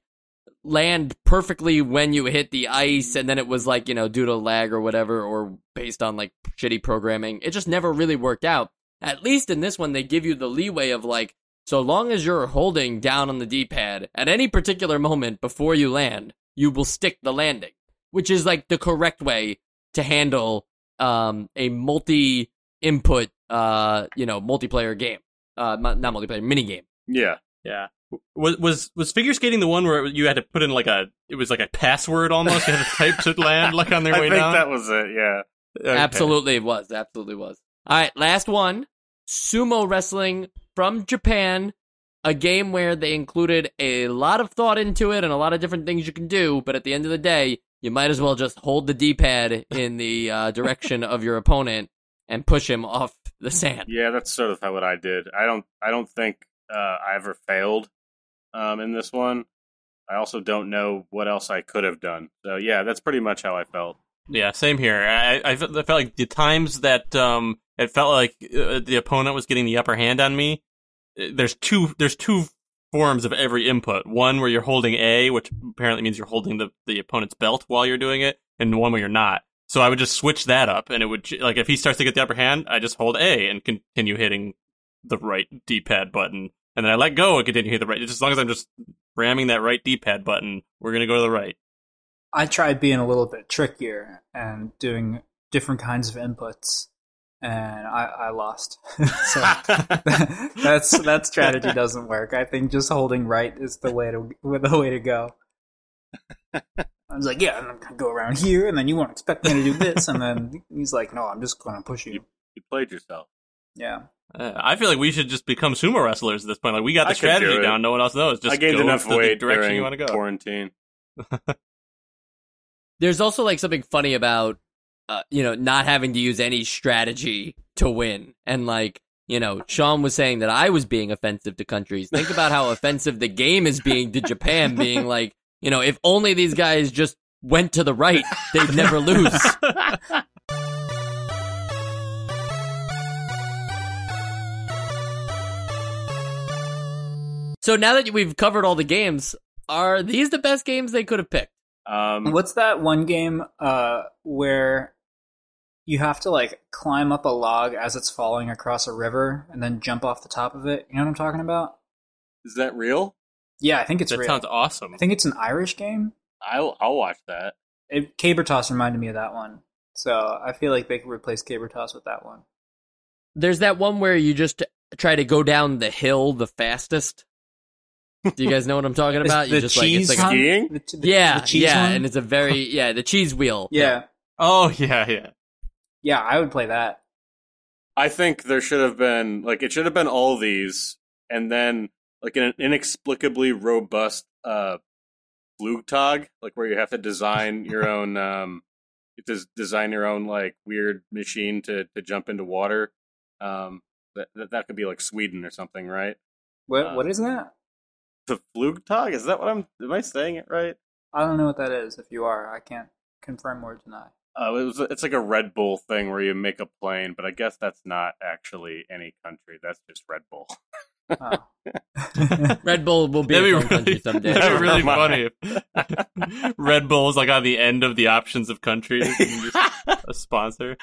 land 0.67 1.15
perfectly 1.25 1.81
when 1.81 2.13
you 2.13 2.25
hit 2.25 2.51
the 2.51 2.67
ice 2.67 3.15
and 3.15 3.27
then 3.27 3.37
it 3.37 3.47
was 3.47 3.65
like, 3.65 3.87
you 3.87 3.95
know, 3.95 4.07
due 4.07 4.25
to 4.25 4.35
lag 4.35 4.73
or 4.73 4.81
whatever 4.81 5.23
or 5.23 5.57
based 5.75 6.03
on 6.03 6.15
like 6.15 6.33
shitty 6.57 6.83
programming. 6.83 7.39
It 7.41 7.51
just 7.51 7.67
never 7.67 7.91
really 7.91 8.15
worked 8.15 8.45
out. 8.45 8.71
At 9.01 9.23
least 9.23 9.49
in 9.49 9.61
this 9.61 9.79
one 9.79 9.93
they 9.93 10.03
give 10.03 10.25
you 10.25 10.35
the 10.35 10.47
leeway 10.47 10.89
of 10.89 11.05
like 11.05 11.35
so 11.65 11.81
long 11.81 12.11
as 12.11 12.25
you're 12.25 12.47
holding 12.47 12.99
down 12.99 13.29
on 13.29 13.39
the 13.39 13.45
D-pad 13.45 14.09
at 14.15 14.27
any 14.27 14.47
particular 14.47 14.99
moment 14.99 15.41
before 15.41 15.75
you 15.75 15.91
land, 15.91 16.33
you 16.55 16.71
will 16.71 16.85
stick 16.85 17.17
the 17.21 17.33
landing, 17.33 17.73
which 18.11 18.29
is 18.29 18.45
like 18.45 18.67
the 18.67 18.77
correct 18.77 19.21
way 19.21 19.59
to 19.93 20.01
handle 20.01 20.65
um, 20.97 21.49
a 21.55 21.69
multi 21.69 22.51
input 22.81 23.29
uh, 23.49 24.07
you 24.15 24.25
know, 24.25 24.41
multiplayer 24.41 24.97
game. 24.97 25.19
Uh 25.55 25.75
not, 25.79 25.99
not 25.99 26.13
multiplayer, 26.13 26.43
mini 26.43 26.63
game. 26.63 26.83
Yeah. 27.07 27.37
Yeah. 27.63 27.87
Was 28.35 28.57
was 28.57 28.91
was 28.95 29.11
figure 29.11 29.33
skating 29.33 29.59
the 29.59 29.67
one 29.67 29.85
where 29.85 30.05
you 30.05 30.27
had 30.27 30.37
to 30.37 30.41
put 30.41 30.63
in 30.63 30.69
like 30.69 30.87
a 30.87 31.07
it 31.27 31.35
was 31.35 31.49
like 31.49 31.59
a 31.59 31.67
password 31.67 32.31
almost 32.31 32.65
you 32.67 32.73
had 32.73 32.85
to 32.85 32.91
type 32.95 33.17
to 33.35 33.41
land 33.41 33.75
like 33.75 33.91
on 33.91 34.03
their 34.03 34.15
I 34.15 34.19
way 34.21 34.29
think 34.29 34.39
down? 34.39 34.53
that 34.53 34.69
was 34.69 34.87
it. 34.89 35.07
Yeah. 35.13 35.41
Okay. 35.79 35.97
Absolutely 35.97 36.55
it 36.55 36.63
was. 36.63 36.91
Absolutely 36.91 37.35
was. 37.35 37.59
All 37.85 37.97
right, 37.97 38.11
last 38.15 38.47
one. 38.47 38.87
Sumo 39.27 39.89
wrestling 39.89 40.47
from 40.75 41.05
Japan. 41.05 41.73
A 42.23 42.33
game 42.33 42.71
where 42.73 42.95
they 42.95 43.13
included 43.13 43.71
a 43.79 44.07
lot 44.09 44.41
of 44.41 44.51
thought 44.51 44.77
into 44.77 45.11
it 45.11 45.23
and 45.23 45.31
a 45.31 45.37
lot 45.37 45.53
of 45.53 45.61
different 45.61 45.85
things 45.85 46.07
you 46.07 46.11
can 46.11 46.27
do, 46.27 46.61
but 46.65 46.75
at 46.75 46.83
the 46.83 46.93
end 46.93 47.05
of 47.05 47.11
the 47.11 47.17
day, 47.17 47.59
you 47.81 47.89
might 47.91 48.09
as 48.09 48.19
well 48.19 48.35
just 48.35 48.59
hold 48.59 48.85
the 48.87 48.93
D-pad 48.93 49.65
in 49.69 49.95
the 49.97 50.31
uh, 50.31 50.51
direction 50.59 51.03
of 51.03 51.23
your 51.23 51.37
opponent 51.37 51.89
and 52.27 52.45
push 52.45 52.69
him 52.69 52.83
off 52.83 53.13
the 53.39 53.51
sand. 53.51 53.85
Yeah, 53.87 54.09
that's 54.09 54.31
sort 54.31 54.51
of 54.51 54.59
how 54.61 54.73
what 54.73 54.83
I 54.83 54.95
did. 54.97 55.27
I 55.37 55.45
don't 55.45 55.63
I 55.81 55.91
don't 55.91 56.09
think 56.09 56.37
uh, 56.73 56.77
I 56.77 57.15
ever 57.15 57.37
failed 57.47 57.87
um, 58.53 58.79
in 58.79 58.93
this 58.93 59.11
one. 59.11 59.45
I 60.09 60.15
also 60.15 60.39
don't 60.39 60.69
know 60.69 61.05
what 61.09 61.27
else 61.27 61.49
I 61.49 61.61
could 61.61 61.83
have 61.83 61.99
done. 61.99 62.29
So 62.45 62.55
yeah, 62.55 62.83
that's 62.83 62.99
pretty 62.99 63.19
much 63.19 63.43
how 63.43 63.57
I 63.57 63.65
felt. 63.65 63.97
Yeah, 64.29 64.51
same 64.51 64.77
here. 64.77 65.03
I, 65.03 65.41
I, 65.43 65.55
felt, 65.55 65.89
like 65.89 66.15
the 66.15 66.25
times 66.25 66.81
that 66.81 67.15
um, 67.15 67.59
it 67.77 67.91
felt 67.91 68.11
like 68.11 68.35
uh, 68.43 68.79
the 68.79 68.97
opponent 68.97 69.35
was 69.35 69.45
getting 69.45 69.65
the 69.65 69.77
upper 69.77 69.95
hand 69.95 70.19
on 70.19 70.35
me. 70.35 70.63
uh, 71.19 71.27
There's 71.33 71.55
two. 71.55 71.93
There's 71.97 72.15
two 72.15 72.45
forms 72.91 73.25
of 73.25 73.33
every 73.33 73.69
input. 73.69 74.05
One 74.05 74.39
where 74.39 74.49
you're 74.49 74.61
holding 74.61 74.95
A, 74.95 75.29
which 75.29 75.49
apparently 75.71 76.03
means 76.03 76.17
you're 76.17 76.27
holding 76.27 76.57
the 76.57 76.69
the 76.85 76.99
opponent's 76.99 77.35
belt 77.35 77.65
while 77.67 77.85
you're 77.85 77.97
doing 77.97 78.21
it, 78.21 78.39
and 78.59 78.77
one 78.77 78.91
where 78.91 78.99
you're 78.99 79.09
not. 79.09 79.43
So 79.67 79.81
I 79.81 79.89
would 79.89 79.99
just 79.99 80.15
switch 80.15 80.45
that 80.45 80.69
up, 80.69 80.89
and 80.89 81.03
it 81.03 81.07
would 81.07 81.29
like 81.39 81.57
if 81.57 81.67
he 81.67 81.75
starts 81.77 81.97
to 81.97 82.03
get 82.03 82.15
the 82.15 82.23
upper 82.23 82.33
hand, 82.33 82.67
I 82.69 82.79
just 82.79 82.95
hold 82.95 83.17
A 83.17 83.49
and 83.49 83.63
continue 83.63 84.15
hitting 84.15 84.53
the 85.03 85.17
right 85.17 85.47
D-pad 85.65 86.11
button, 86.11 86.49
and 86.77 86.85
then 86.85 86.93
I 86.93 86.95
let 86.95 87.15
go 87.15 87.37
and 87.37 87.45
continue 87.45 87.71
hitting 87.71 87.85
the 87.85 87.91
right. 87.91 87.99
Just 87.99 88.13
as 88.13 88.21
long 88.21 88.31
as 88.31 88.37
I'm 88.37 88.47
just 88.47 88.69
ramming 89.15 89.47
that 89.47 89.61
right 89.61 89.83
D-pad 89.83 90.23
button, 90.23 90.61
we're 90.79 90.93
gonna 90.93 91.07
go 91.07 91.15
to 91.15 91.21
the 91.21 91.29
right. 91.29 91.57
I 92.31 92.45
tried 92.45 92.79
being 92.79 92.99
a 92.99 93.07
little 93.07 93.25
bit 93.25 93.49
trickier 93.49 94.21
and 94.31 94.77
doing 94.77 95.23
different 95.51 95.81
kinds 95.81 96.07
of 96.07 96.15
inputs, 96.15 96.89
and 97.41 97.87
I, 97.87 98.11
I 98.19 98.29
lost. 98.29 98.77
so 98.97 99.39
that's 100.61 100.95
that 100.99 101.25
strategy 101.25 101.73
doesn't 101.73 102.07
work. 102.07 102.35
I 102.35 102.45
think 102.45 102.71
just 102.71 102.91
holding 102.91 103.25
right 103.25 103.55
is 103.59 103.77
the 103.77 103.91
way 103.91 104.11
to 104.11 104.29
the 104.43 104.77
way 104.79 104.91
to 104.91 104.99
go. 104.99 105.31
I 106.53 107.15
was 107.15 107.25
like, 107.25 107.41
yeah, 107.41 107.57
I'm 107.57 107.79
gonna 107.79 107.95
go 107.95 108.11
around 108.11 108.37
here, 108.37 108.67
and 108.67 108.77
then 108.77 108.87
you 108.87 108.95
won't 108.95 109.11
expect 109.11 109.45
me 109.45 109.53
to 109.53 109.63
do 109.63 109.73
this, 109.73 110.07
and 110.07 110.21
then 110.21 110.61
he's 110.69 110.93
like, 110.93 111.11
no, 111.11 111.23
I'm 111.23 111.41
just 111.41 111.57
gonna 111.57 111.81
push 111.81 112.05
you. 112.05 112.23
You 112.53 112.61
played 112.69 112.91
yourself. 112.91 113.27
Yeah, 113.73 114.03
Uh, 114.37 114.53
I 114.55 114.75
feel 114.75 114.87
like 114.87 114.99
we 114.99 115.11
should 115.11 115.29
just 115.29 115.45
become 115.45 115.73
sumo 115.73 116.03
wrestlers 116.03 116.43
at 116.43 116.47
this 116.47 116.59
point. 116.59 116.75
Like 116.75 116.83
we 116.83 116.93
got 116.93 117.05
the 117.05 117.09
I 117.09 117.13
could 117.13 117.21
do 117.21 117.27
strategy 117.45 117.61
down, 117.61 117.81
no 117.81 117.91
one 117.91 118.01
else 118.01 118.13
knows. 118.13 118.39
Just 118.39 118.53
I 118.53 118.57
gained 118.57 118.77
go 118.77 118.83
enough 118.83 119.03
to 119.03 119.09
the 119.09 119.17
weight 119.17 119.39
direction 119.39 119.75
you 119.75 119.81
want 119.81 119.93
to 119.93 119.97
go. 119.97 120.05
quarantine. 120.05 120.71
There's 122.99 123.19
also 123.21 123.43
like 123.43 123.59
something 123.59 123.81
funny 123.83 124.13
about 124.13 124.59
uh, 125.09 125.23
you 125.31 125.43
know 125.43 125.55
not 125.55 125.85
having 125.85 126.13
to 126.13 126.19
use 126.19 126.39
any 126.39 126.63
strategy 126.63 127.55
to 127.77 127.89
win, 127.89 128.35
and 128.45 128.67
like 128.67 129.01
you 129.27 129.39
know 129.39 129.63
Sean 129.67 130.03
was 130.03 130.13
saying 130.13 130.39
that 130.39 130.49
I 130.49 130.69
was 130.69 130.85
being 130.85 131.11
offensive 131.11 131.57
to 131.57 131.65
countries. 131.65 132.09
Think 132.09 132.29
about 132.29 132.51
how 132.51 132.69
offensive 132.71 133.19
the 133.19 133.27
game 133.27 133.65
is 133.65 133.81
being 133.81 134.11
to 134.11 134.21
Japan, 134.21 134.75
being 134.75 135.07
like 135.07 135.33
you 135.61 135.71
know 135.71 135.81
if 135.81 135.97
only 136.03 136.35
these 136.35 136.53
guys 136.53 136.91
just 136.91 137.15
went 137.41 137.73
to 137.73 137.83
the 137.83 137.93
right, 137.93 138.23
they'd 138.53 138.75
never 138.75 138.99
lose. 138.99 139.39
So 147.67 147.75
now 147.75 147.95
that 147.95 148.11
we've 148.11 148.37
covered 148.37 148.63
all 148.63 148.75
the 148.75 148.85
games, 148.85 149.35
are 149.67 150.01
these 150.01 150.29
the 150.29 150.37
best 150.37 150.63
games 150.63 150.93
they 150.93 151.03
could 151.03 151.19
have 151.19 151.29
picked? 151.29 151.51
Um, 151.85 152.31
what's 152.31 152.53
that 152.53 152.79
one 152.81 153.05
game 153.05 153.43
uh, 153.59 154.03
where 154.23 154.93
you 155.85 155.99
have 155.99 156.21
to 156.21 156.29
like 156.29 156.61
climb 156.71 157.11
up 157.11 157.25
a 157.25 157.29
log 157.29 157.73
as 157.73 157.97
it's 157.97 158.09
falling 158.09 158.49
across 158.49 158.87
a 158.87 158.93
river 158.93 159.45
and 159.51 159.61
then 159.61 159.81
jump 159.81 160.05
off 160.05 160.23
the 160.23 160.29
top 160.29 160.55
of 160.55 160.65
it? 160.65 160.87
You 160.89 160.95
know 160.95 161.01
what 161.01 161.09
I'm 161.09 161.15
talking 161.15 161.41
about? 161.41 161.75
is 162.45 162.55
that 162.55 162.73
real? 162.73 163.17
Yeah, 163.59 163.81
I 163.81 163.83
think 163.83 163.99
it's 163.99 164.11
that 164.11 164.19
real. 164.19 164.27
sounds 164.27 164.45
awesome. 164.45 164.93
I 164.93 164.97
think 164.97 165.11
it's 165.11 165.25
an 165.25 165.33
Irish 165.37 165.75
game. 165.75 166.13
I'll 166.41 166.77
I'll 166.79 166.95
watch 166.95 167.17
that. 167.27 167.55
It, 167.89 168.17
Caber 168.17 168.45
Toss 168.45 168.71
reminded 168.71 168.99
me 168.99 169.09
of 169.09 169.15
that 169.15 169.33
one. 169.33 169.59
So 169.93 170.39
I 170.41 170.53
feel 170.53 170.71
like 170.71 170.87
they 170.87 170.99
could 170.99 171.11
replace 171.11 171.41
Caber 171.41 171.67
Toss 171.67 171.93
with 171.93 172.05
that 172.05 172.23
one. 172.23 172.43
There's 173.35 173.59
that 173.59 173.77
one 173.77 173.99
where 173.99 174.15
you 174.15 174.33
just 174.33 174.63
try 174.97 175.17
to 175.17 175.25
go 175.25 175.43
down 175.43 175.79
the 175.79 175.89
hill 175.89 176.31
the 176.31 176.47
fastest. 176.47 177.25
Do 178.35 178.43
you 178.43 178.49
guys 178.49 178.67
know 178.67 178.75
what 178.75 178.85
I'm 178.85 178.93
talking 178.93 179.21
about? 179.25 179.45
Is 179.45 179.51
You 179.51 179.55
the 179.57 179.61
just 179.61 179.77
like 179.77 179.85
cheese 179.87 180.09
it's 180.09 180.19
like 180.19 180.27
a, 180.27 180.29
skiing? 180.29 180.67
The, 180.69 180.97
the- 180.97 181.07
yeah, 181.07 181.39
the 181.39 181.45
cheese 181.45 181.61
yeah, 181.63 181.83
one? 181.83 181.91
and 181.93 182.05
it's 182.05 182.15
a 182.15 182.21
very 182.21 182.57
yeah 182.69 182.93
the 182.93 183.03
cheese 183.03 183.33
wheel. 183.35 183.67
yeah, 183.71 184.03
oh 184.39 184.69
yeah, 184.77 185.09
yeah. 185.09 185.29
yeah. 186.01 186.19
I 186.21 186.39
would 186.39 186.51
play 186.51 186.67
that. 186.67 187.01
I 187.95 188.09
think 188.09 188.43
there 188.43 188.61
should 188.61 188.79
have 188.81 188.97
been 188.97 189.41
like 189.43 189.63
it 189.63 189.71
should 189.71 189.85
have 189.85 189.93
been 189.93 190.07
all 190.07 190.37
these, 190.37 190.97
and 191.29 191.51
then 191.51 191.89
like 192.21 192.35
an 192.37 192.53
inexplicably 192.59 193.51
robust 193.51 194.25
uh 194.43 194.77
Flugtag, 195.61 196.27
like 196.41 196.53
where 196.55 196.67
you 196.67 196.77
have 196.77 196.91
to 196.91 196.97
design 196.97 197.65
your 197.65 197.87
own 197.95 198.17
um 198.17 198.61
you 199.17 199.23
have 199.27 199.39
to 199.39 199.47
design 199.55 199.91
your 199.91 200.05
own 200.05 200.25
like 200.27 200.55
weird 200.65 201.03
machine 201.11 201.61
to 201.63 201.85
to 201.95 202.01
jump 202.01 202.29
into 202.29 202.43
water. 202.43 202.91
Um 203.41 203.81
that 204.15 204.27
that, 204.35 204.51
that 204.51 204.67
could 204.67 204.75
be 204.75 204.85
like 204.85 205.01
Sweden 205.01 205.45
or 205.45 205.51
something, 205.51 205.87
right? 205.87 206.15
What 206.67 206.85
Uh, 206.87 206.93
what 206.93 207.07
is 207.09 207.17
that? 207.17 207.53
The 208.27 208.39
Flugtag, 208.55 209.13
is 209.13 209.23
that 209.25 209.39
what 209.39 209.47
I'm 209.47 209.65
am 209.81 209.91
I 209.91 210.01
saying 210.01 210.35
it 210.35 210.45
right? 210.49 210.75
I 211.13 211.21
don't 211.25 211.37
know 211.37 211.45
what 211.45 211.57
that 211.57 211.71
is. 211.71 211.97
If 211.97 212.07
you 212.11 212.25
are, 212.25 212.53
I 212.53 212.59
can't 212.59 212.89
confirm 213.21 213.63
or 213.63 213.79
deny. 213.83 214.07
Uh, 214.39 214.53
it 214.53 214.63
was, 214.65 214.79
it's 214.79 215.01
like 215.01 215.13
a 215.13 215.19
Red 215.19 215.53
Bull 215.55 215.77
thing 215.77 216.11
where 216.11 216.21
you 216.21 216.35
make 216.35 216.59
a 216.59 216.67
plane, 216.81 217.13
but 217.15 217.25
I 217.25 217.31
guess 217.31 217.57
that's 217.57 217.81
not 217.85 218.13
actually 218.21 218.85
any 218.91 219.15
country. 219.25 219.57
That's 219.63 219.79
just 219.89 220.03
Red 220.07 220.21
Bull. 220.29 220.47
Oh. 221.09 222.57
Red 222.63 222.85
Bull 222.85 223.07
will 223.07 223.23
be 223.23 223.33
That'd 223.33 223.53
a 223.53 223.57
be 223.59 223.61
fun 223.61 223.69
country 223.69 223.99
someday. 223.99 224.33
that'd 224.33 224.59
be 224.59 224.61
really 224.61 224.83
My- 224.83 224.95
funny 224.95 225.29
if 225.41 226.53
Red 226.57 226.87
Bull 226.87 227.05
was 227.05 227.15
like 227.15 227.29
on 227.29 227.41
the 227.43 227.57
end 227.57 227.83
of 227.83 227.95
the 227.95 228.07
options 228.07 228.49
of 228.49 228.61
countries, 228.61 229.07
a 229.87 230.13
sponsor. 230.13 230.77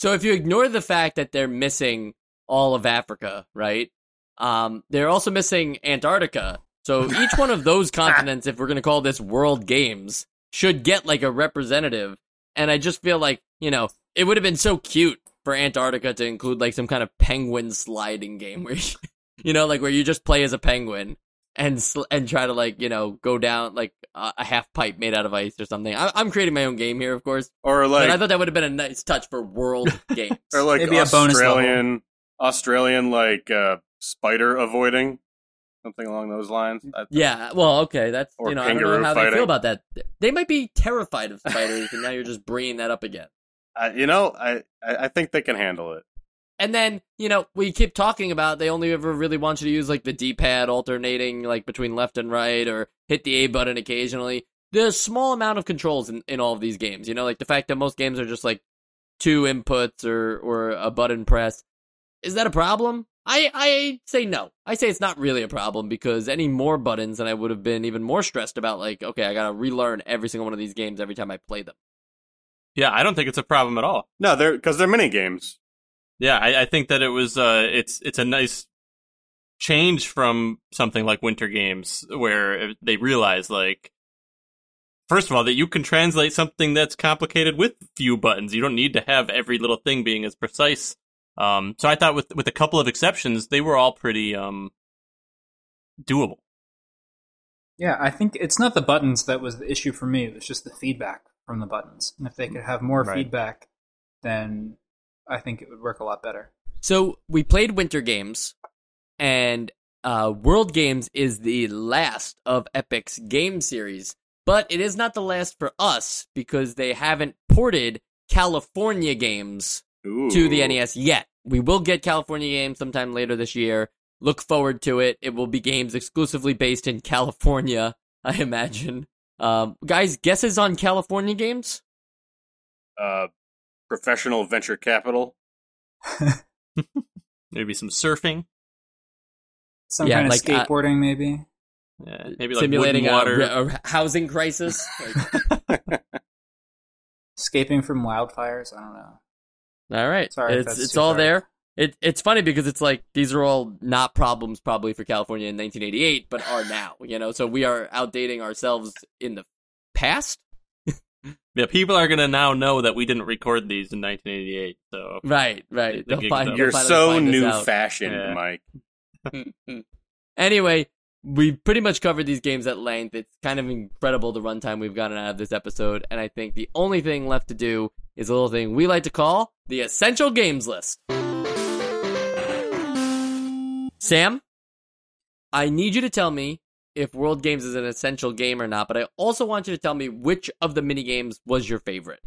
So 0.00 0.12
if 0.12 0.22
you 0.22 0.32
ignore 0.32 0.68
the 0.68 0.82
fact 0.82 1.16
that 1.16 1.32
they're 1.32 1.48
missing 1.48 2.14
all 2.46 2.74
of 2.74 2.86
Africa, 2.86 3.46
right? 3.54 3.90
Um, 4.38 4.82
they're 4.90 5.08
also 5.08 5.30
missing 5.30 5.78
Antarctica. 5.84 6.58
So 6.84 7.04
each 7.10 7.32
one 7.36 7.50
of 7.50 7.64
those 7.64 7.90
continents, 7.90 8.46
if 8.46 8.58
we're 8.58 8.66
going 8.66 8.76
to 8.76 8.82
call 8.82 9.00
this 9.00 9.20
World 9.20 9.66
Games, 9.66 10.26
should 10.52 10.82
get 10.82 11.06
like 11.06 11.22
a 11.22 11.30
representative. 11.30 12.16
And 12.56 12.70
I 12.70 12.78
just 12.78 13.02
feel 13.02 13.18
like, 13.18 13.40
you 13.60 13.70
know, 13.70 13.88
it 14.14 14.24
would 14.24 14.36
have 14.36 14.42
been 14.42 14.56
so 14.56 14.76
cute 14.78 15.20
for 15.44 15.54
Antarctica 15.54 16.12
to 16.14 16.26
include 16.26 16.60
like 16.60 16.74
some 16.74 16.86
kind 16.86 17.02
of 17.02 17.16
penguin 17.18 17.70
sliding 17.70 18.38
game 18.38 18.64
where, 18.64 18.74
you, 18.74 18.92
you 19.44 19.52
know, 19.52 19.66
like 19.66 19.80
where 19.80 19.90
you 19.90 20.04
just 20.04 20.24
play 20.24 20.42
as 20.42 20.52
a 20.52 20.58
penguin 20.58 21.16
and 21.56 21.82
sl- 21.82 22.04
and 22.10 22.28
try 22.28 22.46
to 22.46 22.52
like, 22.52 22.80
you 22.80 22.88
know, 22.88 23.12
go 23.22 23.38
down 23.38 23.74
like 23.74 23.92
a, 24.14 24.32
a 24.38 24.44
half 24.44 24.70
pipe 24.72 24.98
made 24.98 25.14
out 25.14 25.24
of 25.26 25.32
ice 25.34 25.58
or 25.60 25.64
something. 25.64 25.94
I- 25.94 26.12
I'm 26.14 26.30
creating 26.30 26.54
my 26.54 26.64
own 26.64 26.76
game 26.76 27.00
here, 27.00 27.14
of 27.14 27.22
course. 27.24 27.50
Or 27.62 27.88
But 27.88 28.10
I 28.10 28.16
thought 28.18 28.28
that 28.28 28.38
would 28.38 28.48
have 28.48 28.54
been 28.54 28.64
a 28.64 28.70
nice 28.70 29.02
touch 29.02 29.28
for 29.30 29.42
World 29.42 29.88
Games. 30.14 30.36
or 30.52 30.62
like 30.62 30.80
Maybe 30.80 30.98
a 30.98 31.06
bonus 31.06 31.36
Australian 31.36 32.02
Australian 32.40 33.10
like 33.10 33.50
uh, 33.50 33.76
spider 34.02 34.56
avoiding 34.56 35.18
something 35.84 36.06
along 36.06 36.30
those 36.30 36.50
lines. 36.50 36.82
I- 36.94 37.06
yeah, 37.10 37.52
well, 37.54 37.80
okay, 37.80 38.10
that's 38.10 38.34
Or 38.38 38.50
you 38.50 38.54
know 38.54 38.62
I 38.62 38.68
don't 38.72 38.82
know 38.82 39.02
how 39.02 39.14
they 39.14 39.20
fighting. 39.20 39.34
feel 39.34 39.44
about 39.44 39.62
that. 39.62 39.82
They 40.20 40.30
might 40.30 40.48
be 40.48 40.70
terrified 40.74 41.32
of 41.32 41.40
spiders, 41.40 41.92
and 41.92 42.02
now 42.02 42.10
you're 42.10 42.22
just 42.24 42.44
bringing 42.44 42.76
that 42.76 42.90
up 42.90 43.02
again. 43.02 43.28
I, 43.74 43.92
you 43.92 44.06
know, 44.06 44.34
I, 44.38 44.62
I 44.82 44.96
I 45.04 45.08
think 45.08 45.30
they 45.30 45.42
can 45.42 45.56
handle 45.56 45.94
it. 45.94 46.02
And 46.58 46.74
then 46.74 47.00
you 47.18 47.28
know 47.28 47.46
we 47.54 47.72
keep 47.72 47.94
talking 47.94 48.30
about 48.30 48.58
they 48.58 48.70
only 48.70 48.92
ever 48.92 49.12
really 49.12 49.38
want 49.38 49.60
you 49.60 49.66
to 49.68 49.72
use 49.74 49.88
like 49.88 50.04
the 50.04 50.12
D-pad 50.12 50.68
alternating 50.68 51.42
like 51.42 51.64
between 51.66 51.96
left 51.96 52.18
and 52.18 52.30
right, 52.30 52.68
or 52.68 52.88
hit 53.08 53.24
the 53.24 53.34
A 53.36 53.46
button 53.48 53.76
occasionally. 53.76 54.46
There's 54.70 54.94
a 54.94 54.98
small 54.98 55.32
amount 55.32 55.58
of 55.58 55.64
controls 55.64 56.08
in, 56.08 56.22
in 56.28 56.38
all 56.40 56.52
of 56.54 56.60
these 56.60 56.76
games. 56.78 57.08
You 57.08 57.14
know, 57.14 57.24
like 57.24 57.38
the 57.38 57.44
fact 57.44 57.68
that 57.68 57.76
most 57.76 57.96
games 57.98 58.18
are 58.20 58.24
just 58.26 58.44
like 58.44 58.62
two 59.18 59.42
inputs 59.42 60.04
or 60.04 60.38
or 60.38 60.70
a 60.70 60.90
button 60.90 61.24
press. 61.24 61.64
Is 62.22 62.34
that 62.34 62.46
a 62.46 62.50
problem? 62.50 63.06
I 63.24 63.50
I 63.54 64.00
say 64.06 64.26
no. 64.26 64.50
I 64.66 64.74
say 64.74 64.88
it's 64.88 65.00
not 65.00 65.18
really 65.18 65.42
a 65.42 65.48
problem 65.48 65.88
because 65.88 66.28
any 66.28 66.48
more 66.48 66.78
buttons 66.78 67.20
and 67.20 67.28
I 67.28 67.34
would 67.34 67.50
have 67.50 67.62
been 67.62 67.84
even 67.84 68.02
more 68.02 68.22
stressed 68.22 68.58
about 68.58 68.78
like, 68.78 69.02
okay, 69.02 69.24
I 69.24 69.34
gotta 69.34 69.52
relearn 69.52 70.02
every 70.06 70.28
single 70.28 70.44
one 70.44 70.52
of 70.52 70.58
these 70.58 70.74
games 70.74 71.00
every 71.00 71.14
time 71.14 71.30
I 71.30 71.38
play 71.48 71.62
them. 71.62 71.74
Yeah, 72.74 72.90
I 72.92 73.02
don't 73.02 73.14
think 73.14 73.28
it's 73.28 73.38
a 73.38 73.42
problem 73.42 73.78
at 73.78 73.84
all. 73.84 74.08
No, 74.18 74.34
they're 74.34 74.52
because 74.52 74.78
they're 74.78 74.88
mini 74.88 75.08
games. 75.08 75.58
Yeah, 76.18 76.38
I, 76.38 76.62
I 76.62 76.64
think 76.64 76.88
that 76.88 77.02
it 77.02 77.08
was 77.08 77.38
uh 77.38 77.68
it's 77.70 78.00
it's 78.02 78.18
a 78.18 78.24
nice 78.24 78.66
change 79.58 80.08
from 80.08 80.58
something 80.72 81.04
like 81.04 81.22
Winter 81.22 81.46
Games 81.46 82.04
where 82.10 82.74
they 82.82 82.96
realize 82.96 83.48
like 83.48 83.92
first 85.08 85.30
of 85.30 85.36
all 85.36 85.44
that 85.44 85.54
you 85.54 85.68
can 85.68 85.84
translate 85.84 86.32
something 86.32 86.74
that's 86.74 86.96
complicated 86.96 87.56
with 87.56 87.74
few 87.96 88.16
buttons. 88.16 88.54
You 88.54 88.62
don't 88.62 88.74
need 88.74 88.94
to 88.94 89.04
have 89.06 89.30
every 89.30 89.58
little 89.58 89.76
thing 89.76 90.02
being 90.02 90.24
as 90.24 90.34
precise. 90.34 90.96
Um 91.36 91.74
so 91.78 91.88
I 91.88 91.94
thought 91.96 92.14
with 92.14 92.34
with 92.34 92.46
a 92.46 92.52
couple 92.52 92.78
of 92.80 92.88
exceptions, 92.88 93.48
they 93.48 93.60
were 93.60 93.76
all 93.76 93.92
pretty 93.92 94.34
um 94.36 94.70
doable. 96.02 96.38
Yeah, 97.78 97.96
I 97.98 98.10
think 98.10 98.36
it's 98.40 98.58
not 98.58 98.74
the 98.74 98.82
buttons 98.82 99.24
that 99.24 99.40
was 99.40 99.58
the 99.58 99.70
issue 99.70 99.92
for 99.92 100.06
me. 100.06 100.24
It 100.26 100.34
was 100.34 100.46
just 100.46 100.64
the 100.64 100.70
feedback 100.70 101.22
from 101.46 101.58
the 101.60 101.66
buttons. 101.66 102.14
And 102.18 102.26
if 102.26 102.36
they 102.36 102.48
could 102.48 102.62
have 102.62 102.82
more 102.82 103.02
Right. 103.02 103.16
feedback, 103.16 103.68
then 104.22 104.76
I 105.28 105.38
think 105.40 105.62
it 105.62 105.68
would 105.68 105.80
work 105.80 105.98
a 106.00 106.04
lot 106.04 106.22
better. 106.22 106.52
So 106.80 107.18
we 107.28 107.42
played 107.42 107.72
Winter 107.72 108.00
Games, 108.00 108.54
and 109.18 109.70
uh, 110.04 110.32
World 110.36 110.72
Games 110.74 111.08
is 111.14 111.40
the 111.40 111.68
last 111.68 112.36
of 112.44 112.66
Epyx's 112.74 113.20
game 113.20 113.60
series, 113.60 114.16
but 114.44 114.66
it 114.70 114.80
is 114.80 114.96
not 114.96 115.14
the 115.14 115.22
last 115.22 115.58
for 115.58 115.72
us 115.78 116.26
because 116.34 116.74
they 116.74 116.92
haven't 116.92 117.36
ported 117.48 118.00
California 118.28 119.14
games 119.14 119.82
Ooh. 120.06 120.30
to 120.30 120.48
the 120.48 120.66
NES 120.66 120.96
yet. 120.96 121.26
We 121.44 121.60
will 121.60 121.80
get 121.80 122.02
California 122.02 122.48
games 122.48 122.78
sometime 122.78 123.12
later 123.14 123.36
this 123.36 123.54
year. 123.54 123.90
Look 124.20 124.40
forward 124.42 124.80
to 124.82 125.00
it. 125.00 125.18
It 125.20 125.34
will 125.34 125.46
be 125.48 125.58
games 125.60 125.94
exclusively 125.94 126.54
based 126.54 126.86
in 126.86 127.00
California, 127.00 127.94
I 128.24 128.34
imagine. 128.36 129.06
Um, 129.40 129.76
guys, 129.84 130.16
guesses 130.16 130.58
on 130.58 130.76
California 130.76 131.34
games? 131.34 131.82
Uh, 133.00 133.28
professional 133.88 134.44
venture 134.44 134.76
capital. 134.76 135.34
Maybe 137.50 137.74
some 137.74 137.88
surfing, 137.90 138.46
Some 139.88 140.06
Yeah, 140.06 140.16
kind 140.22 140.26
of 140.26 140.30
like, 140.30 140.48
uh, 140.48 140.64
skateboarding, 140.66 140.98
maybe. 140.98 141.44
yeah, 142.06 142.28
maybe 142.38 142.54
like 142.54 142.62
Simulating 142.62 143.04
wood 143.04 143.12
and 143.28 143.42
a, 143.42 143.54
water. 143.64 143.78
a 143.84 143.88
housing 143.88 144.26
crisis? 144.28 144.86
Like, 145.68 145.82
Escaping 147.38 147.82
from 147.82 148.02
wildfires. 148.04 148.72
I 148.76 148.80
don't 148.80 148.94
know. 148.94 149.18
All 149.90 150.08
right. 150.08 150.32
Sorry 150.32 150.54
it's 150.54 150.78
it's 150.78 150.96
all 150.96 151.08
hard. 151.08 151.18
there. 151.20 151.48
It 151.76 151.96
it's 152.02 152.20
funny 152.20 152.42
because 152.42 152.66
it's 152.66 152.80
like 152.82 153.02
these 153.14 153.32
are 153.32 153.42
all 153.42 153.72
not 153.80 154.14
problems 154.14 154.60
probably 154.60 154.92
for 154.92 155.04
California 155.04 155.48
in 155.48 155.56
1988, 155.56 156.26
but 156.28 156.46
are 156.50 156.64
now. 156.64 156.96
You 157.00 157.18
know, 157.18 157.32
so 157.32 157.46
we 157.46 157.64
are 157.64 157.88
outdating 157.92 158.40
ourselves 158.40 158.92
in 159.20 159.34
the 159.34 159.44
past. 159.94 160.38
Yeah, 161.54 161.66
people 161.66 161.94
are 161.96 162.08
gonna 162.08 162.28
now 162.28 162.54
know 162.54 162.80
that 162.80 162.94
we 162.94 163.04
didn't 163.04 163.24
record 163.24 163.68
these 163.68 163.92
in 163.92 164.00
1988. 164.00 164.78
So 164.90 165.20
Right, 165.22 165.64
right. 165.70 166.04
The 166.06 166.16
They'll 166.16 166.28
find, 166.30 166.56
You're 166.56 166.72
so 166.72 167.10
find 167.12 167.30
new 167.30 167.46
out. 167.46 167.64
fashioned, 167.66 168.12
Yeah. 168.12 168.34
Mike. 168.34 169.44
Anyway, 170.36 170.86
we 171.22 171.52
pretty 171.52 171.80
much 171.80 172.00
covered 172.00 172.24
these 172.26 172.40
games 172.40 172.66
at 172.66 172.78
length. 172.78 173.14
It's 173.14 173.36
kind 173.42 173.60
of 173.60 173.68
incredible 173.68 174.32
the 174.32 174.40
runtime 174.40 174.80
we've 174.80 174.94
gotten 174.94 175.16
out 175.18 175.30
of 175.30 175.38
this 175.38 175.52
episode, 175.52 176.06
and 176.10 176.18
I 176.18 176.28
think 176.28 176.54
the 176.54 176.70
only 176.74 177.02
thing 177.02 177.28
left 177.28 177.48
to 177.48 177.54
do 177.54 177.92
is 178.16 178.28
a 178.28 178.32
little 178.32 178.48
thing 178.48 178.74
we 178.74 178.86
like 178.86 179.02
to 179.04 179.10
call 179.10 179.52
the 179.68 179.80
essential 179.80 180.30
games 180.30 180.66
list. 180.66 180.98
Sam, 183.98 184.42
I 185.52 185.68
need 185.68 185.94
you 185.94 186.00
to 186.00 186.10
tell 186.10 186.30
me 186.30 186.60
if 186.94 187.14
World 187.14 187.42
Games 187.42 187.64
is 187.64 187.74
an 187.74 187.84
essential 187.84 188.32
game 188.32 188.60
or 188.60 188.66
not, 188.66 188.88
but 188.88 188.96
I 188.96 189.06
also 189.16 189.46
want 189.46 189.66
you 189.66 189.74
to 189.74 189.80
tell 189.80 189.94
me 189.94 190.08
which 190.08 190.50
of 190.60 190.74
the 190.74 190.82
mini 190.82 191.02
games 191.02 191.40
was 191.46 191.68
your 191.68 191.78
favorite. 191.78 192.20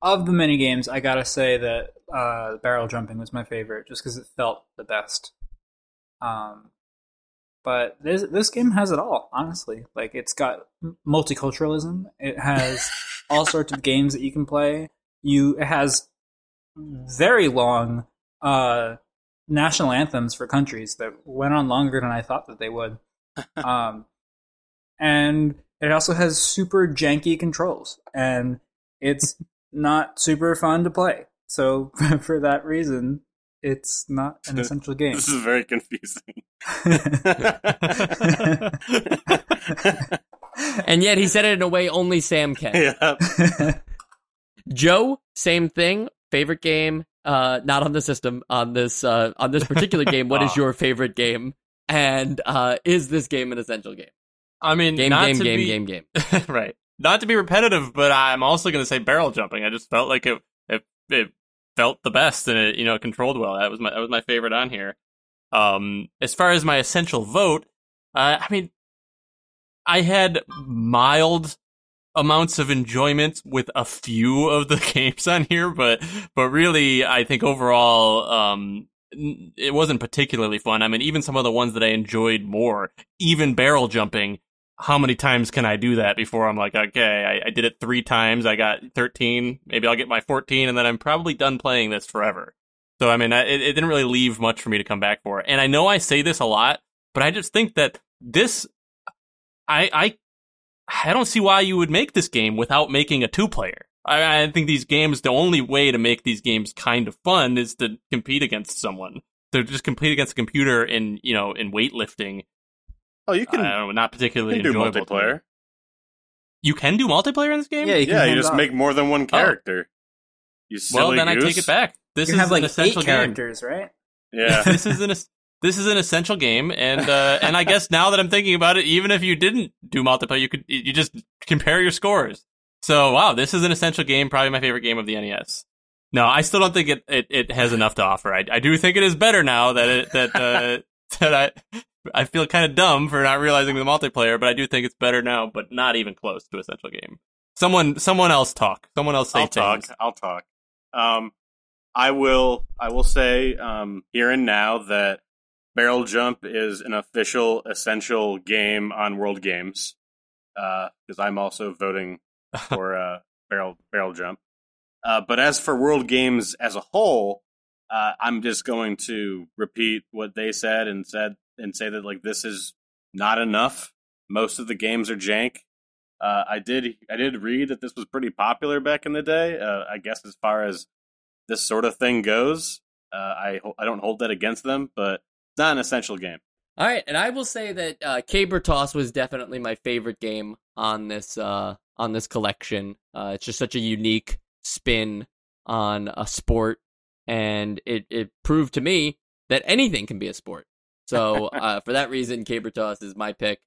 Of 0.00 0.26
the 0.26 0.32
mini 0.32 0.56
games, 0.56 0.88
I 0.88 0.98
gotta 1.00 1.24
say 1.24 1.58
that 1.58 1.90
uh, 2.12 2.56
barrel 2.56 2.88
jumping 2.88 3.18
was 3.18 3.32
my 3.32 3.44
favorite, 3.44 3.86
just 3.86 4.02
because 4.02 4.16
it 4.16 4.26
felt 4.36 4.64
the 4.76 4.84
best. 4.84 5.32
Um, 6.20 6.70
but 7.64 7.96
this 8.02 8.22
this 8.30 8.50
game 8.50 8.72
has 8.72 8.90
it 8.90 8.98
all, 8.98 9.28
honestly. 9.32 9.84
Like 9.94 10.14
it's 10.14 10.32
got 10.32 10.66
multiculturalism. 11.06 12.04
It 12.18 12.38
has 12.38 12.90
all 13.30 13.46
sorts 13.46 13.72
of 13.72 13.82
games 13.82 14.12
that 14.14 14.22
you 14.22 14.32
can 14.32 14.46
play. 14.46 14.90
You 15.22 15.56
it 15.58 15.66
has 15.66 16.08
very 16.76 17.48
long 17.48 18.06
uh, 18.40 18.96
national 19.48 19.92
anthems 19.92 20.34
for 20.34 20.46
countries 20.46 20.96
that 20.96 21.14
went 21.24 21.54
on 21.54 21.68
longer 21.68 22.00
than 22.00 22.10
I 22.10 22.22
thought 22.22 22.46
that 22.46 22.58
they 22.58 22.68
would. 22.68 22.98
um, 23.56 24.06
and 24.98 25.54
it 25.80 25.92
also 25.92 26.14
has 26.14 26.42
super 26.42 26.86
janky 26.88 27.38
controls, 27.38 28.00
and 28.14 28.60
it's 29.00 29.36
not 29.72 30.20
super 30.20 30.54
fun 30.54 30.84
to 30.84 30.90
play. 30.90 31.26
So 31.46 31.92
for 32.20 32.40
that 32.40 32.64
reason, 32.64 33.20
it's 33.62 34.06
not 34.08 34.38
an 34.48 34.58
essential 34.58 34.94
game. 34.94 35.12
This 35.14 35.28
is 35.28 35.42
very 35.42 35.64
confusing. 35.64 36.42
And 40.86 41.02
yet 41.02 41.18
he 41.18 41.28
said 41.28 41.44
it 41.44 41.54
in 41.54 41.62
a 41.62 41.68
way 41.68 41.88
only 41.88 42.20
Sam 42.20 42.54
can. 42.54 42.74
yeah. 43.00 43.78
Joe, 44.72 45.20
same 45.34 45.68
thing. 45.68 46.08
Favorite 46.30 46.60
game, 46.60 47.04
uh, 47.24 47.60
not 47.64 47.82
on 47.82 47.92
the 47.92 48.00
system, 48.00 48.42
on 48.48 48.72
this, 48.72 49.04
uh, 49.04 49.32
on 49.36 49.50
this 49.50 49.64
particular 49.64 50.04
game. 50.04 50.28
What 50.28 50.42
is 50.42 50.56
your 50.56 50.72
favorite 50.72 51.16
game? 51.16 51.54
And, 51.88 52.40
uh, 52.46 52.76
is 52.84 53.08
this 53.08 53.28
game 53.28 53.52
an 53.52 53.58
essential 53.58 53.94
game? 53.94 54.06
I 54.60 54.74
mean, 54.76 54.96
Game, 54.96 55.10
not 55.10 55.26
game, 55.26 55.38
to 55.38 55.44
game, 55.44 55.56
be, 55.56 55.66
game, 55.66 55.84
game. 55.86 56.04
right. 56.48 56.76
Not 56.98 57.20
to 57.22 57.26
be 57.26 57.34
repetitive, 57.34 57.92
but 57.92 58.12
I'm 58.12 58.42
also 58.42 58.70
going 58.70 58.82
to 58.82 58.86
say 58.86 58.98
barrel 58.98 59.30
jumping. 59.30 59.64
I 59.64 59.70
just 59.70 59.90
felt 59.90 60.08
like 60.08 60.24
it, 60.26 60.40
it, 60.68 60.84
it 61.08 61.32
felt 61.76 62.02
the 62.02 62.10
best 62.10 62.48
and 62.48 62.58
it, 62.58 62.76
you 62.76 62.84
know, 62.84 62.98
controlled 62.98 63.38
well. 63.38 63.58
That 63.58 63.70
was 63.70 63.80
my, 63.80 63.90
that 63.90 63.98
was 63.98 64.10
my 64.10 64.20
favorite 64.22 64.52
on 64.52 64.70
here. 64.70 64.96
Um, 65.52 66.08
as 66.20 66.34
far 66.34 66.50
as 66.50 66.64
my 66.64 66.78
essential 66.78 67.24
vote, 67.24 67.66
uh, 68.14 68.38
I 68.40 68.46
mean, 68.50 68.70
I 69.86 70.02
had 70.02 70.42
mild 70.48 71.56
amounts 72.14 72.58
of 72.58 72.70
enjoyment 72.70 73.42
with 73.44 73.70
a 73.74 73.84
few 73.84 74.48
of 74.48 74.68
the 74.68 74.76
games 74.94 75.26
on 75.26 75.46
here, 75.48 75.70
but, 75.70 76.02
but 76.34 76.48
really, 76.48 77.04
I 77.04 77.24
think 77.24 77.42
overall, 77.42 78.30
um, 78.30 78.88
it 79.12 79.74
wasn't 79.74 80.00
particularly 80.00 80.58
fun. 80.58 80.82
I 80.82 80.88
mean, 80.88 81.02
even 81.02 81.22
some 81.22 81.36
of 81.36 81.44
the 81.44 81.52
ones 81.52 81.74
that 81.74 81.82
I 81.82 81.88
enjoyed 81.88 82.42
more, 82.42 82.92
even 83.18 83.54
barrel 83.54 83.88
jumping, 83.88 84.38
how 84.82 84.98
many 84.98 85.14
times 85.14 85.50
can 85.50 85.64
I 85.64 85.76
do 85.76 85.96
that 85.96 86.16
before 86.16 86.48
I'm 86.48 86.56
like, 86.56 86.74
okay, 86.74 87.40
I, 87.42 87.48
I 87.48 87.50
did 87.50 87.64
it 87.64 87.78
three 87.80 88.02
times, 88.02 88.46
I 88.46 88.56
got 88.56 88.80
13, 88.94 89.60
maybe 89.66 89.86
I'll 89.86 89.96
get 89.96 90.08
my 90.08 90.20
14, 90.20 90.68
and 90.68 90.76
then 90.76 90.86
I'm 90.86 90.98
probably 90.98 91.34
done 91.34 91.58
playing 91.58 91.90
this 91.90 92.06
forever. 92.06 92.54
So, 93.00 93.08
I 93.08 93.16
mean, 93.16 93.32
I, 93.32 93.42
it, 93.44 93.62
it 93.62 93.72
didn't 93.74 93.88
really 93.88 94.04
leave 94.04 94.40
much 94.40 94.60
for 94.60 94.70
me 94.70 94.78
to 94.78 94.84
come 94.84 95.00
back 95.00 95.22
for. 95.22 95.40
And 95.40 95.60
I 95.60 95.66
know 95.68 95.86
I 95.86 95.98
say 95.98 96.22
this 96.22 96.40
a 96.40 96.44
lot, 96.44 96.80
but 97.14 97.22
I 97.22 97.30
just 97.30 97.52
think 97.52 97.74
that 97.74 98.00
this, 98.20 98.66
I, 99.68 99.88
I, 99.92 100.18
I 101.04 101.12
don't 101.12 101.26
see 101.26 101.40
why 101.40 101.60
you 101.60 101.76
would 101.76 101.90
make 101.90 102.12
this 102.12 102.28
game 102.28 102.56
without 102.56 102.90
making 102.90 103.22
a 103.22 103.28
two 103.28 103.48
player. 103.48 103.86
I, 104.04 104.42
I 104.42 104.50
think 104.50 104.66
these 104.66 104.84
games, 104.84 105.20
the 105.20 105.30
only 105.30 105.60
way 105.60 105.92
to 105.92 105.98
make 105.98 106.24
these 106.24 106.40
games 106.40 106.72
kind 106.72 107.06
of 107.06 107.16
fun 107.22 107.56
is 107.56 107.76
to 107.76 107.98
compete 108.10 108.42
against 108.42 108.80
someone. 108.80 109.20
To 109.52 109.62
just 109.62 109.84
compete 109.84 110.12
against 110.12 110.32
a 110.32 110.36
computer 110.36 110.82
in, 110.82 111.20
you 111.22 111.34
know, 111.34 111.52
in 111.52 111.72
weightlifting. 111.72 112.46
Oh, 113.28 113.32
you 113.34 113.46
can, 113.46 113.60
I 113.60 113.78
don't 113.78 113.88
know, 113.88 113.92
not 113.92 114.12
you 114.12 114.18
particularly 114.18 114.54
can 114.56 114.62
do 114.64 114.68
enjoyable 114.70 115.06
to 115.06 115.14
me. 115.14 115.20
multiplayer. 115.20 115.40
You 116.62 116.74
can 116.74 116.96
do 116.96 117.08
multiplayer 117.08 117.52
in 117.52 117.58
this 117.58 117.68
game? 117.68 117.88
yeah, 117.88 117.96
you 117.96 118.06
can 118.06 118.14
Yeah, 118.16 118.24
you 118.26 118.34
just 118.36 118.50
off. 118.50 118.56
make 118.56 118.72
more 118.72 118.94
than 118.94 119.08
one 119.10 119.26
character. 119.26 119.88
You 120.68 120.78
silly 120.78 121.02
well, 121.02 121.16
then 121.16 121.28
I 121.28 121.34
goose. 121.34 121.44
take 121.44 121.58
it 121.58 121.66
back. 121.66 121.96
This 122.14 122.28
you 122.28 122.34
is 122.34 122.40
have 122.40 122.50
like 122.50 122.60
an 122.60 122.66
essential 122.66 123.02
eight 123.02 123.06
game. 123.06 123.14
characters, 123.16 123.62
right? 123.62 123.90
Yeah. 124.34 124.62
this 124.62 124.86
is 124.86 125.00
an 125.02 125.10
es- 125.10 125.28
this 125.60 125.76
is 125.78 125.86
an 125.86 125.98
essential 125.98 126.36
game, 126.36 126.72
and 126.74 127.08
uh, 127.08 127.38
and 127.42 127.54
I 127.56 127.64
guess 127.64 127.90
now 127.90 128.10
that 128.10 128.18
I'm 128.18 128.30
thinking 128.30 128.54
about 128.54 128.78
it, 128.78 128.86
even 128.86 129.10
if 129.10 129.22
you 129.22 129.36
didn't 129.36 129.72
do 129.86 130.02
multiplayer, 130.02 130.40
you 130.40 130.48
could 130.48 130.64
you 130.66 130.92
just 130.94 131.14
compare 131.46 131.80
your 131.82 131.90
scores. 131.90 132.44
So 132.82 133.12
wow, 133.12 133.34
this 133.34 133.52
is 133.54 133.62
an 133.62 133.70
essential 133.72 134.04
game, 134.04 134.30
probably 134.30 134.48
my 134.50 134.60
favorite 134.60 134.80
game 134.80 134.96
of 134.98 135.04
the 135.06 135.14
NES. 135.16 135.64
No, 136.12 136.24
I 136.26 136.40
still 136.40 136.60
don't 136.60 136.72
think 136.74 136.88
it, 136.88 137.04
it, 137.08 137.26
it 137.30 137.52
has 137.52 137.72
enough 137.74 137.94
to 137.96 138.02
offer. 138.02 138.32
I, 138.34 138.44
I 138.50 138.58
do 138.60 138.76
think 138.78 138.96
it 138.96 139.02
is 139.02 139.14
better 139.14 139.42
now 139.42 139.74
that 139.74 139.88
it 139.88 140.12
that 140.12 140.34
uh, 140.34 140.78
that 141.20 141.34
I 141.34 141.50
I 142.14 142.24
feel 142.24 142.46
kind 142.46 142.64
of 142.64 142.74
dumb 142.74 143.08
for 143.08 143.22
not 143.22 143.40
realizing 143.40 143.76
the 143.76 143.84
multiplayer, 143.84 144.38
but 144.38 144.48
I 144.48 144.52
do 144.54 144.66
think 144.66 144.86
it's 144.86 144.94
better 144.94 145.22
now, 145.22 145.50
but 145.52 145.70
not 145.70 145.96
even 145.96 146.14
close 146.14 146.46
to 146.48 146.58
essential 146.58 146.90
game. 146.90 147.18
Someone 147.56 147.98
someone 147.98 148.30
else 148.30 148.54
talk. 148.54 148.88
Someone 148.96 149.14
else 149.14 149.30
say 149.30 149.40
I'll 149.40 149.48
talk. 149.48 149.84
I'll 150.00 150.12
talk. 150.12 150.44
Um, 150.92 151.32
I 151.94 152.10
will. 152.12 152.66
I 152.80 152.90
will 152.90 153.04
say 153.04 153.56
um, 153.56 154.02
here 154.12 154.30
and 154.30 154.46
now 154.46 154.78
that 154.78 155.20
Barrel 155.74 156.04
Jump 156.04 156.40
is 156.44 156.80
an 156.80 156.94
official 156.94 157.62
essential 157.64 158.38
game 158.38 158.92
on 158.92 159.16
World 159.18 159.42
Games 159.42 159.94
because 160.54 161.18
I'm 161.18 161.38
also 161.38 161.72
voting 161.72 162.18
for 162.68 162.96
uh, 162.96 163.18
Barrel 163.48 163.76
Barrel 163.90 164.12
Jump. 164.12 164.38
Uh, 165.04 165.20
but 165.26 165.40
as 165.40 165.58
for 165.58 165.76
World 165.76 166.06
Games 166.06 166.54
as 166.54 166.76
a 166.76 166.80
whole, 166.80 167.42
uh, 167.90 168.12
I'm 168.20 168.42
just 168.42 168.64
going 168.64 168.96
to 169.08 169.46
repeat 169.56 170.04
what 170.10 170.34
they 170.34 170.52
said 170.52 170.88
and 170.88 171.06
said 171.06 171.36
and 171.58 171.74
say 171.74 171.88
that 171.88 172.04
like 172.04 172.22
this 172.22 172.44
is 172.44 172.74
not 173.14 173.38
enough. 173.38 173.92
Most 174.28 174.58
of 174.58 174.66
the 174.66 174.74
games 174.74 175.10
are 175.10 175.16
jank. 175.16 175.56
Uh, 176.20 176.44
I 176.48 176.58
did 176.60 176.96
I 177.10 177.16
did 177.16 177.42
read 177.42 177.68
that 177.68 177.80
this 177.80 177.94
was 177.96 178.06
pretty 178.06 178.30
popular 178.30 178.80
back 178.80 179.06
in 179.06 179.12
the 179.12 179.22
day. 179.22 179.58
Uh, 179.58 179.84
I 179.90 179.98
guess 179.98 180.24
as 180.24 180.36
far 180.40 180.64
as 180.64 180.86
this 181.48 181.60
sort 181.60 181.84
of 181.84 181.96
thing 181.96 182.22
goes, 182.22 182.80
uh, 183.12 183.16
I 183.16 183.60
I 183.78 183.84
don't 183.84 183.98
hold 183.98 184.20
that 184.20 184.30
against 184.30 184.62
them, 184.62 184.90
but 184.94 185.14
it's 185.14 185.58
not 185.58 185.72
an 185.72 185.78
essential 185.78 186.16
game. 186.16 186.38
All 186.78 186.86
right, 186.86 187.04
and 187.06 187.16
I 187.18 187.30
will 187.30 187.44
say 187.44 187.72
that 187.72 187.96
uh, 188.02 188.22
Caber 188.26 188.60
Toss 188.60 188.94
was 188.94 189.12
definitely 189.12 189.58
my 189.58 189.74
favorite 189.74 190.20
game 190.20 190.56
on 190.76 191.08
this 191.08 191.36
uh, 191.36 191.76
on 191.98 192.12
this 192.12 192.26
collection. 192.26 192.96
Uh, 193.12 193.32
it's 193.34 193.44
just 193.44 193.58
such 193.58 193.74
a 193.74 193.80
unique 193.80 194.38
spin 194.64 195.26
on 195.66 196.08
a 196.16 196.26
sport, 196.26 196.80
and 197.26 197.80
it 197.84 198.06
it 198.08 198.30
proved 198.42 198.74
to 198.74 198.80
me 198.80 199.18
that 199.50 199.62
anything 199.66 200.06
can 200.06 200.18
be 200.18 200.28
a 200.28 200.34
sport. 200.34 200.66
So 201.06 201.46
uh, 201.46 201.80
for 201.80 201.92
that 201.92 202.10
reason, 202.10 202.44
Caber 202.44 202.70
Toss 202.70 203.02
is 203.02 203.16
my 203.16 203.32
pick. 203.32 203.60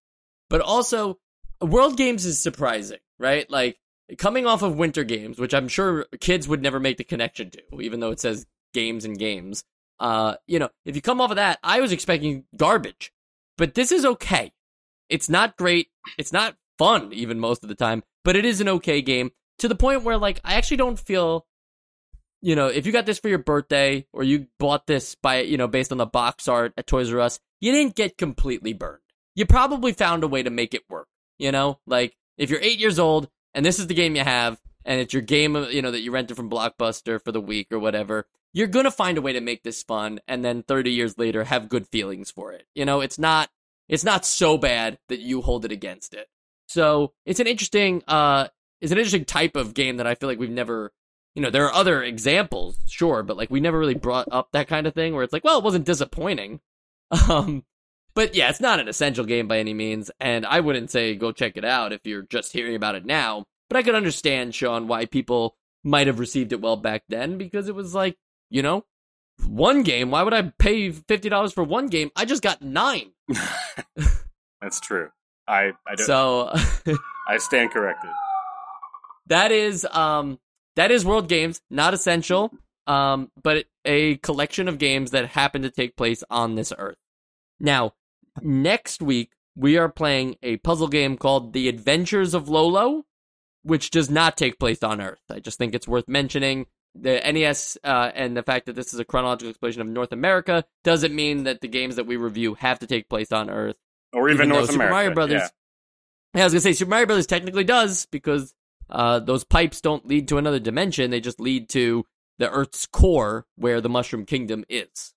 But 0.50 0.62
also, 0.62 1.20
World 1.62 1.98
Games 1.98 2.26
is 2.26 2.42
surprising, 2.42 3.00
right? 3.20 3.50
Like 3.50 3.78
coming 4.18 4.46
off 4.46 4.62
of 4.62 4.76
Winter 4.76 5.04
Games, 5.04 5.38
which 5.38 5.54
I'm 5.54 5.68
sure 5.68 6.06
kids 6.20 6.48
would 6.48 6.62
never 6.62 6.80
make 6.80 6.98
the 6.98 7.04
connection 7.04 7.50
to, 7.52 7.82
even 7.82 8.00
though 8.00 8.12
it 8.12 8.20
says 8.20 8.46
games 8.74 9.06
and 9.06 9.18
games. 9.18 9.64
Uh, 10.00 10.36
you 10.48 10.60
know, 10.60 10.70
if 10.86 10.96
you 10.96 11.02
come 11.02 11.22
off 11.22 11.32
of 11.32 11.38
that, 11.38 11.60
I 11.64 11.82
was 11.82 11.92
expecting 11.92 12.46
garbage, 12.56 13.12
but 13.58 13.74
this 13.74 13.92
is 13.92 14.06
okay. 14.06 14.52
It's 15.10 15.30
not 15.30 15.58
great. 15.58 15.88
It's 16.18 16.34
not 16.34 16.56
fun 16.78 17.14
even 17.14 17.40
most 17.40 17.64
of 17.64 17.70
the 17.70 17.76
time, 17.76 18.04
but 18.24 18.36
it 18.36 18.46
is 18.46 18.60
an 18.62 18.68
okay 18.68 19.02
game 19.02 19.32
to 19.60 19.68
the 19.68 19.76
point 19.76 20.04
where 20.04 20.18
like 20.18 20.40
I 20.44 20.56
actually 20.56 20.78
don't 20.78 21.00
feel 21.00 21.46
you 22.46 22.56
know, 22.56 22.68
if 22.68 22.86
you 22.86 22.92
got 22.92 23.08
this 23.08 23.18
for 23.18 23.28
your 23.28 23.40
birthday 23.40 24.06
or 24.14 24.24
you 24.24 24.46
bought 24.60 24.86
this 24.86 25.16
by, 25.16 25.42
you 25.42 25.58
know, 25.58 25.68
based 25.68 25.92
on 25.92 25.98
the 25.98 26.06
box 26.06 26.48
art 26.48 26.74
at 26.78 26.86
Toys 26.86 27.12
R 27.12 27.20
Us, 27.20 27.40
you 27.60 27.72
didn't 27.72 27.96
get 27.96 28.20
completely 28.20 28.72
burned. 28.72 29.02
You 29.34 29.48
probably 29.48 29.94
found 29.94 30.24
a 30.24 30.28
way 30.28 30.44
to 30.44 30.52
make 30.52 30.76
it 30.76 30.88
work, 30.88 31.08
you 31.40 31.52
know? 31.52 31.80
Like 31.88 32.16
if 32.38 32.52
you're 32.52 32.62
8 32.62 32.78
years 32.78 33.00
old 33.00 33.30
and 33.56 33.66
this 33.66 33.80
is 33.80 33.88
the 33.88 33.96
game 33.96 34.16
you 34.16 34.24
have 34.24 34.62
and 34.86 35.02
it's 35.02 35.12
your 35.12 35.24
game, 35.24 35.56
you 35.56 35.82
know, 35.82 35.90
that 35.90 36.02
you 36.02 36.12
rented 36.12 36.38
from 36.38 36.52
Blockbuster 36.52 37.20
for 37.20 37.32
the 37.32 37.42
week 37.42 37.70
or 37.72 37.80
whatever, 37.80 38.28
you're 38.54 38.68
going 38.68 38.86
to 38.86 38.92
find 38.92 39.18
a 39.18 39.24
way 39.24 39.34
to 39.34 39.42
make 39.42 39.64
this 39.64 39.82
fun 39.82 40.20
and 40.28 40.46
then 40.46 40.62
30 40.62 40.92
years 40.92 41.18
later 41.18 41.46
have 41.46 41.68
good 41.68 41.88
feelings 41.88 42.30
for 42.30 42.52
it. 42.52 42.68
You 42.76 42.86
know, 42.86 43.02
it's 43.02 43.18
not 43.18 43.50
it's 43.90 44.04
not 44.04 44.24
so 44.24 44.60
bad 44.60 45.00
that 45.10 45.20
you 45.20 45.42
hold 45.42 45.66
it 45.66 45.72
against 45.72 46.14
it. 46.14 46.28
So, 46.68 47.14
it's 47.26 47.40
an 47.40 47.48
interesting 47.48 48.04
uh 48.08 48.50
it's 48.82 48.92
an 48.92 49.00
interesting 49.00 49.26
type 49.26 49.56
of 49.56 49.74
game 49.74 49.98
that 49.98 50.06
I 50.06 50.14
feel 50.14 50.30
like 50.30 50.38
we've 50.38 50.52
never 50.52 50.94
you 51.36 51.42
know, 51.42 51.50
there 51.50 51.66
are 51.66 51.74
other 51.74 52.02
examples, 52.02 52.80
sure, 52.88 53.24
but 53.24 53.38
like 53.38 53.52
we 53.52 53.60
never 53.60 53.78
really 53.78 53.96
brought 53.96 54.28
up 54.32 54.50
that 54.54 54.68
kind 54.68 54.88
of 54.88 54.94
thing 54.94 55.14
where 55.14 55.24
it's 55.24 55.34
like, 55.34 55.44
well, 55.44 55.58
it 55.58 55.64
wasn't 55.64 55.86
disappointing. 55.86 56.60
Um 57.30 57.64
but 58.16 58.34
yeah, 58.34 58.50
it's 58.50 58.62
not 58.62 58.80
an 58.80 58.88
essential 58.88 59.26
game 59.26 59.48
by 59.48 59.60
any 59.60 59.74
means, 59.74 60.10
and 60.22 60.46
I 60.46 60.62
wouldn't 60.62 60.90
say 60.90 61.16
go 61.16 61.32
check 61.34 61.58
it 61.58 61.66
out 61.66 61.92
if 61.92 62.02
you're 62.06 62.24
just 62.24 62.54
hearing 62.54 62.76
about 62.76 62.96
it 62.96 63.06
now. 63.06 63.44
But 63.70 63.78
I 63.78 63.84
could 63.84 63.94
understand, 63.94 64.56
Sean, 64.56 64.88
why 64.88 65.06
people 65.06 65.56
might 65.84 66.08
have 66.08 66.18
received 66.18 66.54
it 66.54 66.62
well 66.62 66.78
back 66.78 67.04
then 67.10 67.38
because 67.38 67.68
it 67.68 67.76
was 67.76 67.94
like 67.94 68.18
you 68.50 68.62
know, 68.62 68.86
one 69.48 69.84
game. 69.84 70.12
Why 70.12 70.24
would 70.24 70.34
I 70.34 70.54
pay 70.58 70.92
fifty 70.92 71.30
dollars 71.30 71.54
for 71.54 71.64
one 71.64 71.88
game? 71.88 72.12
I 72.16 72.26
just 72.26 72.42
got 72.42 72.62
nine. 72.62 73.12
That's 74.62 74.80
true. 74.80 75.10
I 75.48 75.74
I 75.86 75.96
don't. 75.96 76.06
So 76.06 76.54
I 77.28 77.38
stand 77.38 77.72
corrected. 77.72 78.12
That 79.28 79.52
is 79.52 79.86
um 79.92 80.40
that 80.76 80.92
is 80.92 81.06
World 81.06 81.28
Games, 81.28 81.62
not 81.70 81.94
essential, 81.94 82.52
um, 82.88 83.32
but 83.42 83.66
a 83.84 84.18
collection 84.18 84.68
of 84.68 84.78
games 84.78 85.12
that 85.12 85.28
happen 85.28 85.62
to 85.64 85.70
take 85.70 85.96
place 85.96 86.24
on 86.30 86.56
this 86.56 86.74
Earth. 86.78 86.98
Now, 87.60 87.94
next 88.42 89.02
week 89.02 89.32
we 89.56 89.78
are 89.78 89.90
playing 89.90 90.36
a 90.44 90.58
puzzle 90.58 90.88
game 90.88 91.18
called 91.18 91.54
The 91.54 91.70
Adventures 91.70 92.34
of 92.34 92.50
Lolo, 92.50 93.06
which 93.64 93.90
does 93.90 94.10
not 94.10 94.38
take 94.38 94.60
place 94.60 94.84
on 94.84 95.02
Earth. 95.02 95.22
I 95.30 95.40
just 95.40 95.58
think 95.58 95.74
it's 95.74 95.88
worth 95.88 96.08
mentioning 96.08 96.68
the 96.94 97.20
NES 97.20 97.78
uh, 97.84 98.12
and 98.14 98.36
the 98.36 98.44
fact 98.44 98.68
that 98.68 98.76
this 98.76 98.94
is 98.94 99.00
a 99.00 99.06
chronological 99.06 99.50
explosion 99.50 99.82
of 99.82 99.88
North 99.88 100.12
America 100.12 100.64
doesn't 100.84 101.14
mean 101.14 101.44
that 101.44 101.62
the 101.62 101.68
games 101.68 101.98
that 101.98 102.06
we 102.06 102.16
review 102.16 102.56
have 102.56 102.80
to 102.80 102.88
take 102.88 103.10
place 103.10 103.32
on 103.32 103.50
Earth 103.50 103.76
or 104.14 104.30
even, 104.30 104.48
even 104.48 104.50
North 104.50 104.68
Super 104.68 104.76
America. 104.76 104.94
Mario 104.94 105.14
Brothers. 105.14 105.42
Yeah. 105.42 105.50
yeah. 106.36 106.42
I 106.42 106.46
was 106.46 106.54
gonna 106.54 106.62
say 106.62 106.74
Super 106.74 106.90
Mario 106.90 107.06
Brothers 107.06 107.28
technically 107.28 107.66
does 107.66 108.06
because 108.06 108.54
uh, 108.90 109.20
those 109.20 109.44
pipes 109.44 109.82
don't 109.82 110.08
lead 110.08 110.28
to 110.30 110.38
another 110.38 110.60
dimension; 110.60 111.12
they 111.12 111.20
just 111.20 111.40
lead 111.40 111.70
to 111.70 112.06
the 112.40 112.50
Earth's 112.50 112.86
core, 112.86 113.46
where 113.56 113.82
the 113.82 113.90
Mushroom 113.90 114.26
Kingdom 114.26 114.66
is. 114.70 115.14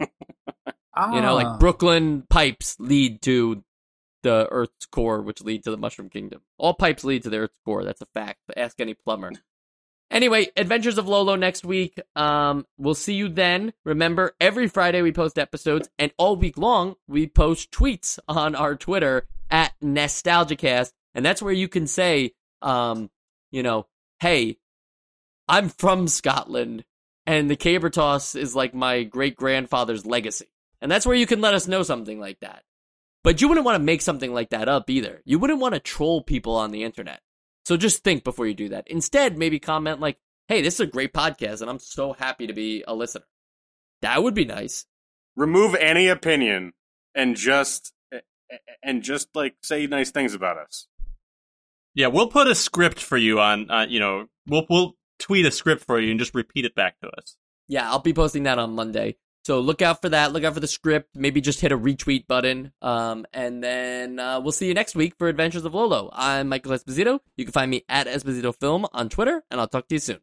ah. 0.00 0.06
You 1.14 1.22
know, 1.22 1.34
like 1.34 1.58
Brooklyn 1.58 2.24
pipes 2.28 2.76
lead 2.78 3.22
to 3.22 3.64
the 4.22 4.48
Earth's 4.50 4.86
core, 4.86 5.22
which 5.22 5.40
lead 5.40 5.64
to 5.64 5.70
the 5.70 5.76
Mushroom 5.76 6.10
Kingdom. 6.10 6.42
All 6.58 6.74
pipes 6.74 7.04
lead 7.04 7.22
to 7.22 7.30
the 7.30 7.38
Earth's 7.38 7.58
core. 7.64 7.84
That's 7.84 8.02
a 8.02 8.06
fact. 8.06 8.40
Ask 8.56 8.80
any 8.80 8.94
plumber. 8.94 9.32
Anyway, 10.10 10.48
Adventures 10.56 10.98
of 10.98 11.06
Lolo 11.06 11.36
next 11.36 11.64
week. 11.64 11.98
Um, 12.16 12.66
we'll 12.76 12.94
see 12.94 13.14
you 13.14 13.28
then. 13.28 13.72
Remember, 13.84 14.34
every 14.40 14.66
Friday 14.66 15.02
we 15.02 15.12
post 15.12 15.38
episodes, 15.38 15.88
and 15.98 16.12
all 16.18 16.34
week 16.36 16.58
long 16.58 16.96
we 17.06 17.28
post 17.28 17.70
tweets 17.70 18.18
on 18.26 18.56
our 18.56 18.74
Twitter 18.74 19.28
at 19.50 19.72
NEStalgiaCast, 19.82 20.92
and 21.14 21.24
that's 21.24 21.40
where 21.40 21.52
you 21.52 21.68
can 21.68 21.86
say, 21.86 22.32
um, 22.62 23.10
you 23.50 23.62
know, 23.62 23.86
hey, 24.20 24.58
I'm 25.48 25.68
from 25.68 26.08
Scotland, 26.08 26.84
and 27.26 27.50
the 27.50 27.56
caber 27.56 27.90
toss 27.90 28.34
is 28.34 28.54
like 28.54 28.74
my 28.74 29.02
great 29.02 29.36
grandfather's 29.36 30.06
legacy, 30.06 30.48
and 30.80 30.90
that's 30.90 31.06
where 31.06 31.16
you 31.16 31.26
can 31.26 31.40
let 31.40 31.54
us 31.54 31.68
know 31.68 31.82
something 31.82 32.20
like 32.20 32.40
that. 32.40 32.62
But 33.22 33.40
you 33.40 33.48
wouldn't 33.48 33.66
want 33.66 33.76
to 33.76 33.84
make 33.84 34.00
something 34.00 34.32
like 34.32 34.50
that 34.50 34.68
up 34.68 34.88
either. 34.88 35.20
You 35.24 35.38
wouldn't 35.38 35.60
want 35.60 35.74
to 35.74 35.80
troll 35.80 36.22
people 36.22 36.54
on 36.54 36.70
the 36.70 36.84
internet. 36.84 37.20
So 37.66 37.76
just 37.76 38.02
think 38.02 38.24
before 38.24 38.46
you 38.46 38.54
do 38.54 38.70
that. 38.70 38.88
Instead, 38.88 39.36
maybe 39.36 39.58
comment 39.58 40.00
like, 40.00 40.18
hey, 40.48 40.62
this 40.62 40.74
is 40.74 40.80
a 40.80 40.86
great 40.86 41.12
podcast 41.12 41.60
and 41.60 41.70
I'm 41.70 41.78
so 41.78 42.14
happy 42.14 42.46
to 42.46 42.52
be 42.52 42.82
a 42.88 42.94
listener. 42.94 43.26
That 44.02 44.22
would 44.22 44.34
be 44.34 44.44
nice. 44.44 44.86
Remove 45.36 45.74
any 45.74 46.08
opinion 46.08 46.72
and 47.14 47.36
just 47.36 47.92
and 48.82 49.02
just 49.02 49.28
like 49.34 49.54
say 49.62 49.86
nice 49.86 50.10
things 50.10 50.34
about 50.34 50.58
us. 50.58 50.88
Yeah, 51.94 52.08
we'll 52.08 52.28
put 52.28 52.46
a 52.46 52.54
script 52.54 53.00
for 53.00 53.16
you 53.16 53.40
on 53.40 53.70
uh, 53.70 53.86
you 53.88 54.00
know, 54.00 54.26
we'll 54.46 54.66
we'll 54.68 54.96
tweet 55.18 55.46
a 55.46 55.50
script 55.50 55.84
for 55.84 56.00
you 56.00 56.10
and 56.10 56.18
just 56.18 56.34
repeat 56.34 56.64
it 56.64 56.74
back 56.74 56.98
to 57.00 57.08
us. 57.08 57.36
Yeah, 57.68 57.88
I'll 57.90 58.00
be 58.00 58.12
posting 58.12 58.44
that 58.44 58.58
on 58.58 58.74
Monday. 58.74 59.16
So 59.44 59.60
look 59.60 59.80
out 59.80 60.02
for 60.02 60.10
that. 60.10 60.32
Look 60.32 60.44
out 60.44 60.54
for 60.54 60.60
the 60.60 60.66
script. 60.66 61.10
Maybe 61.14 61.40
just 61.40 61.60
hit 61.60 61.72
a 61.72 61.78
retweet 61.78 62.26
button. 62.26 62.72
Um, 62.82 63.26
and 63.32 63.64
then 63.64 64.18
uh, 64.18 64.40
we'll 64.40 64.52
see 64.52 64.66
you 64.66 64.74
next 64.74 64.94
week 64.94 65.14
for 65.18 65.28
Adventures 65.28 65.64
of 65.64 65.74
Lolo. 65.74 66.10
I'm 66.12 66.48
Michael 66.48 66.72
Esposito. 66.72 67.20
You 67.36 67.44
can 67.46 67.52
find 67.52 67.70
me 67.70 67.84
at 67.88 68.06
Esposito 68.06 68.54
Film 68.54 68.86
on 68.92 69.08
Twitter, 69.08 69.42
and 69.50 69.60
I'll 69.60 69.68
talk 69.68 69.88
to 69.88 69.94
you 69.94 69.98
soon. 69.98 70.20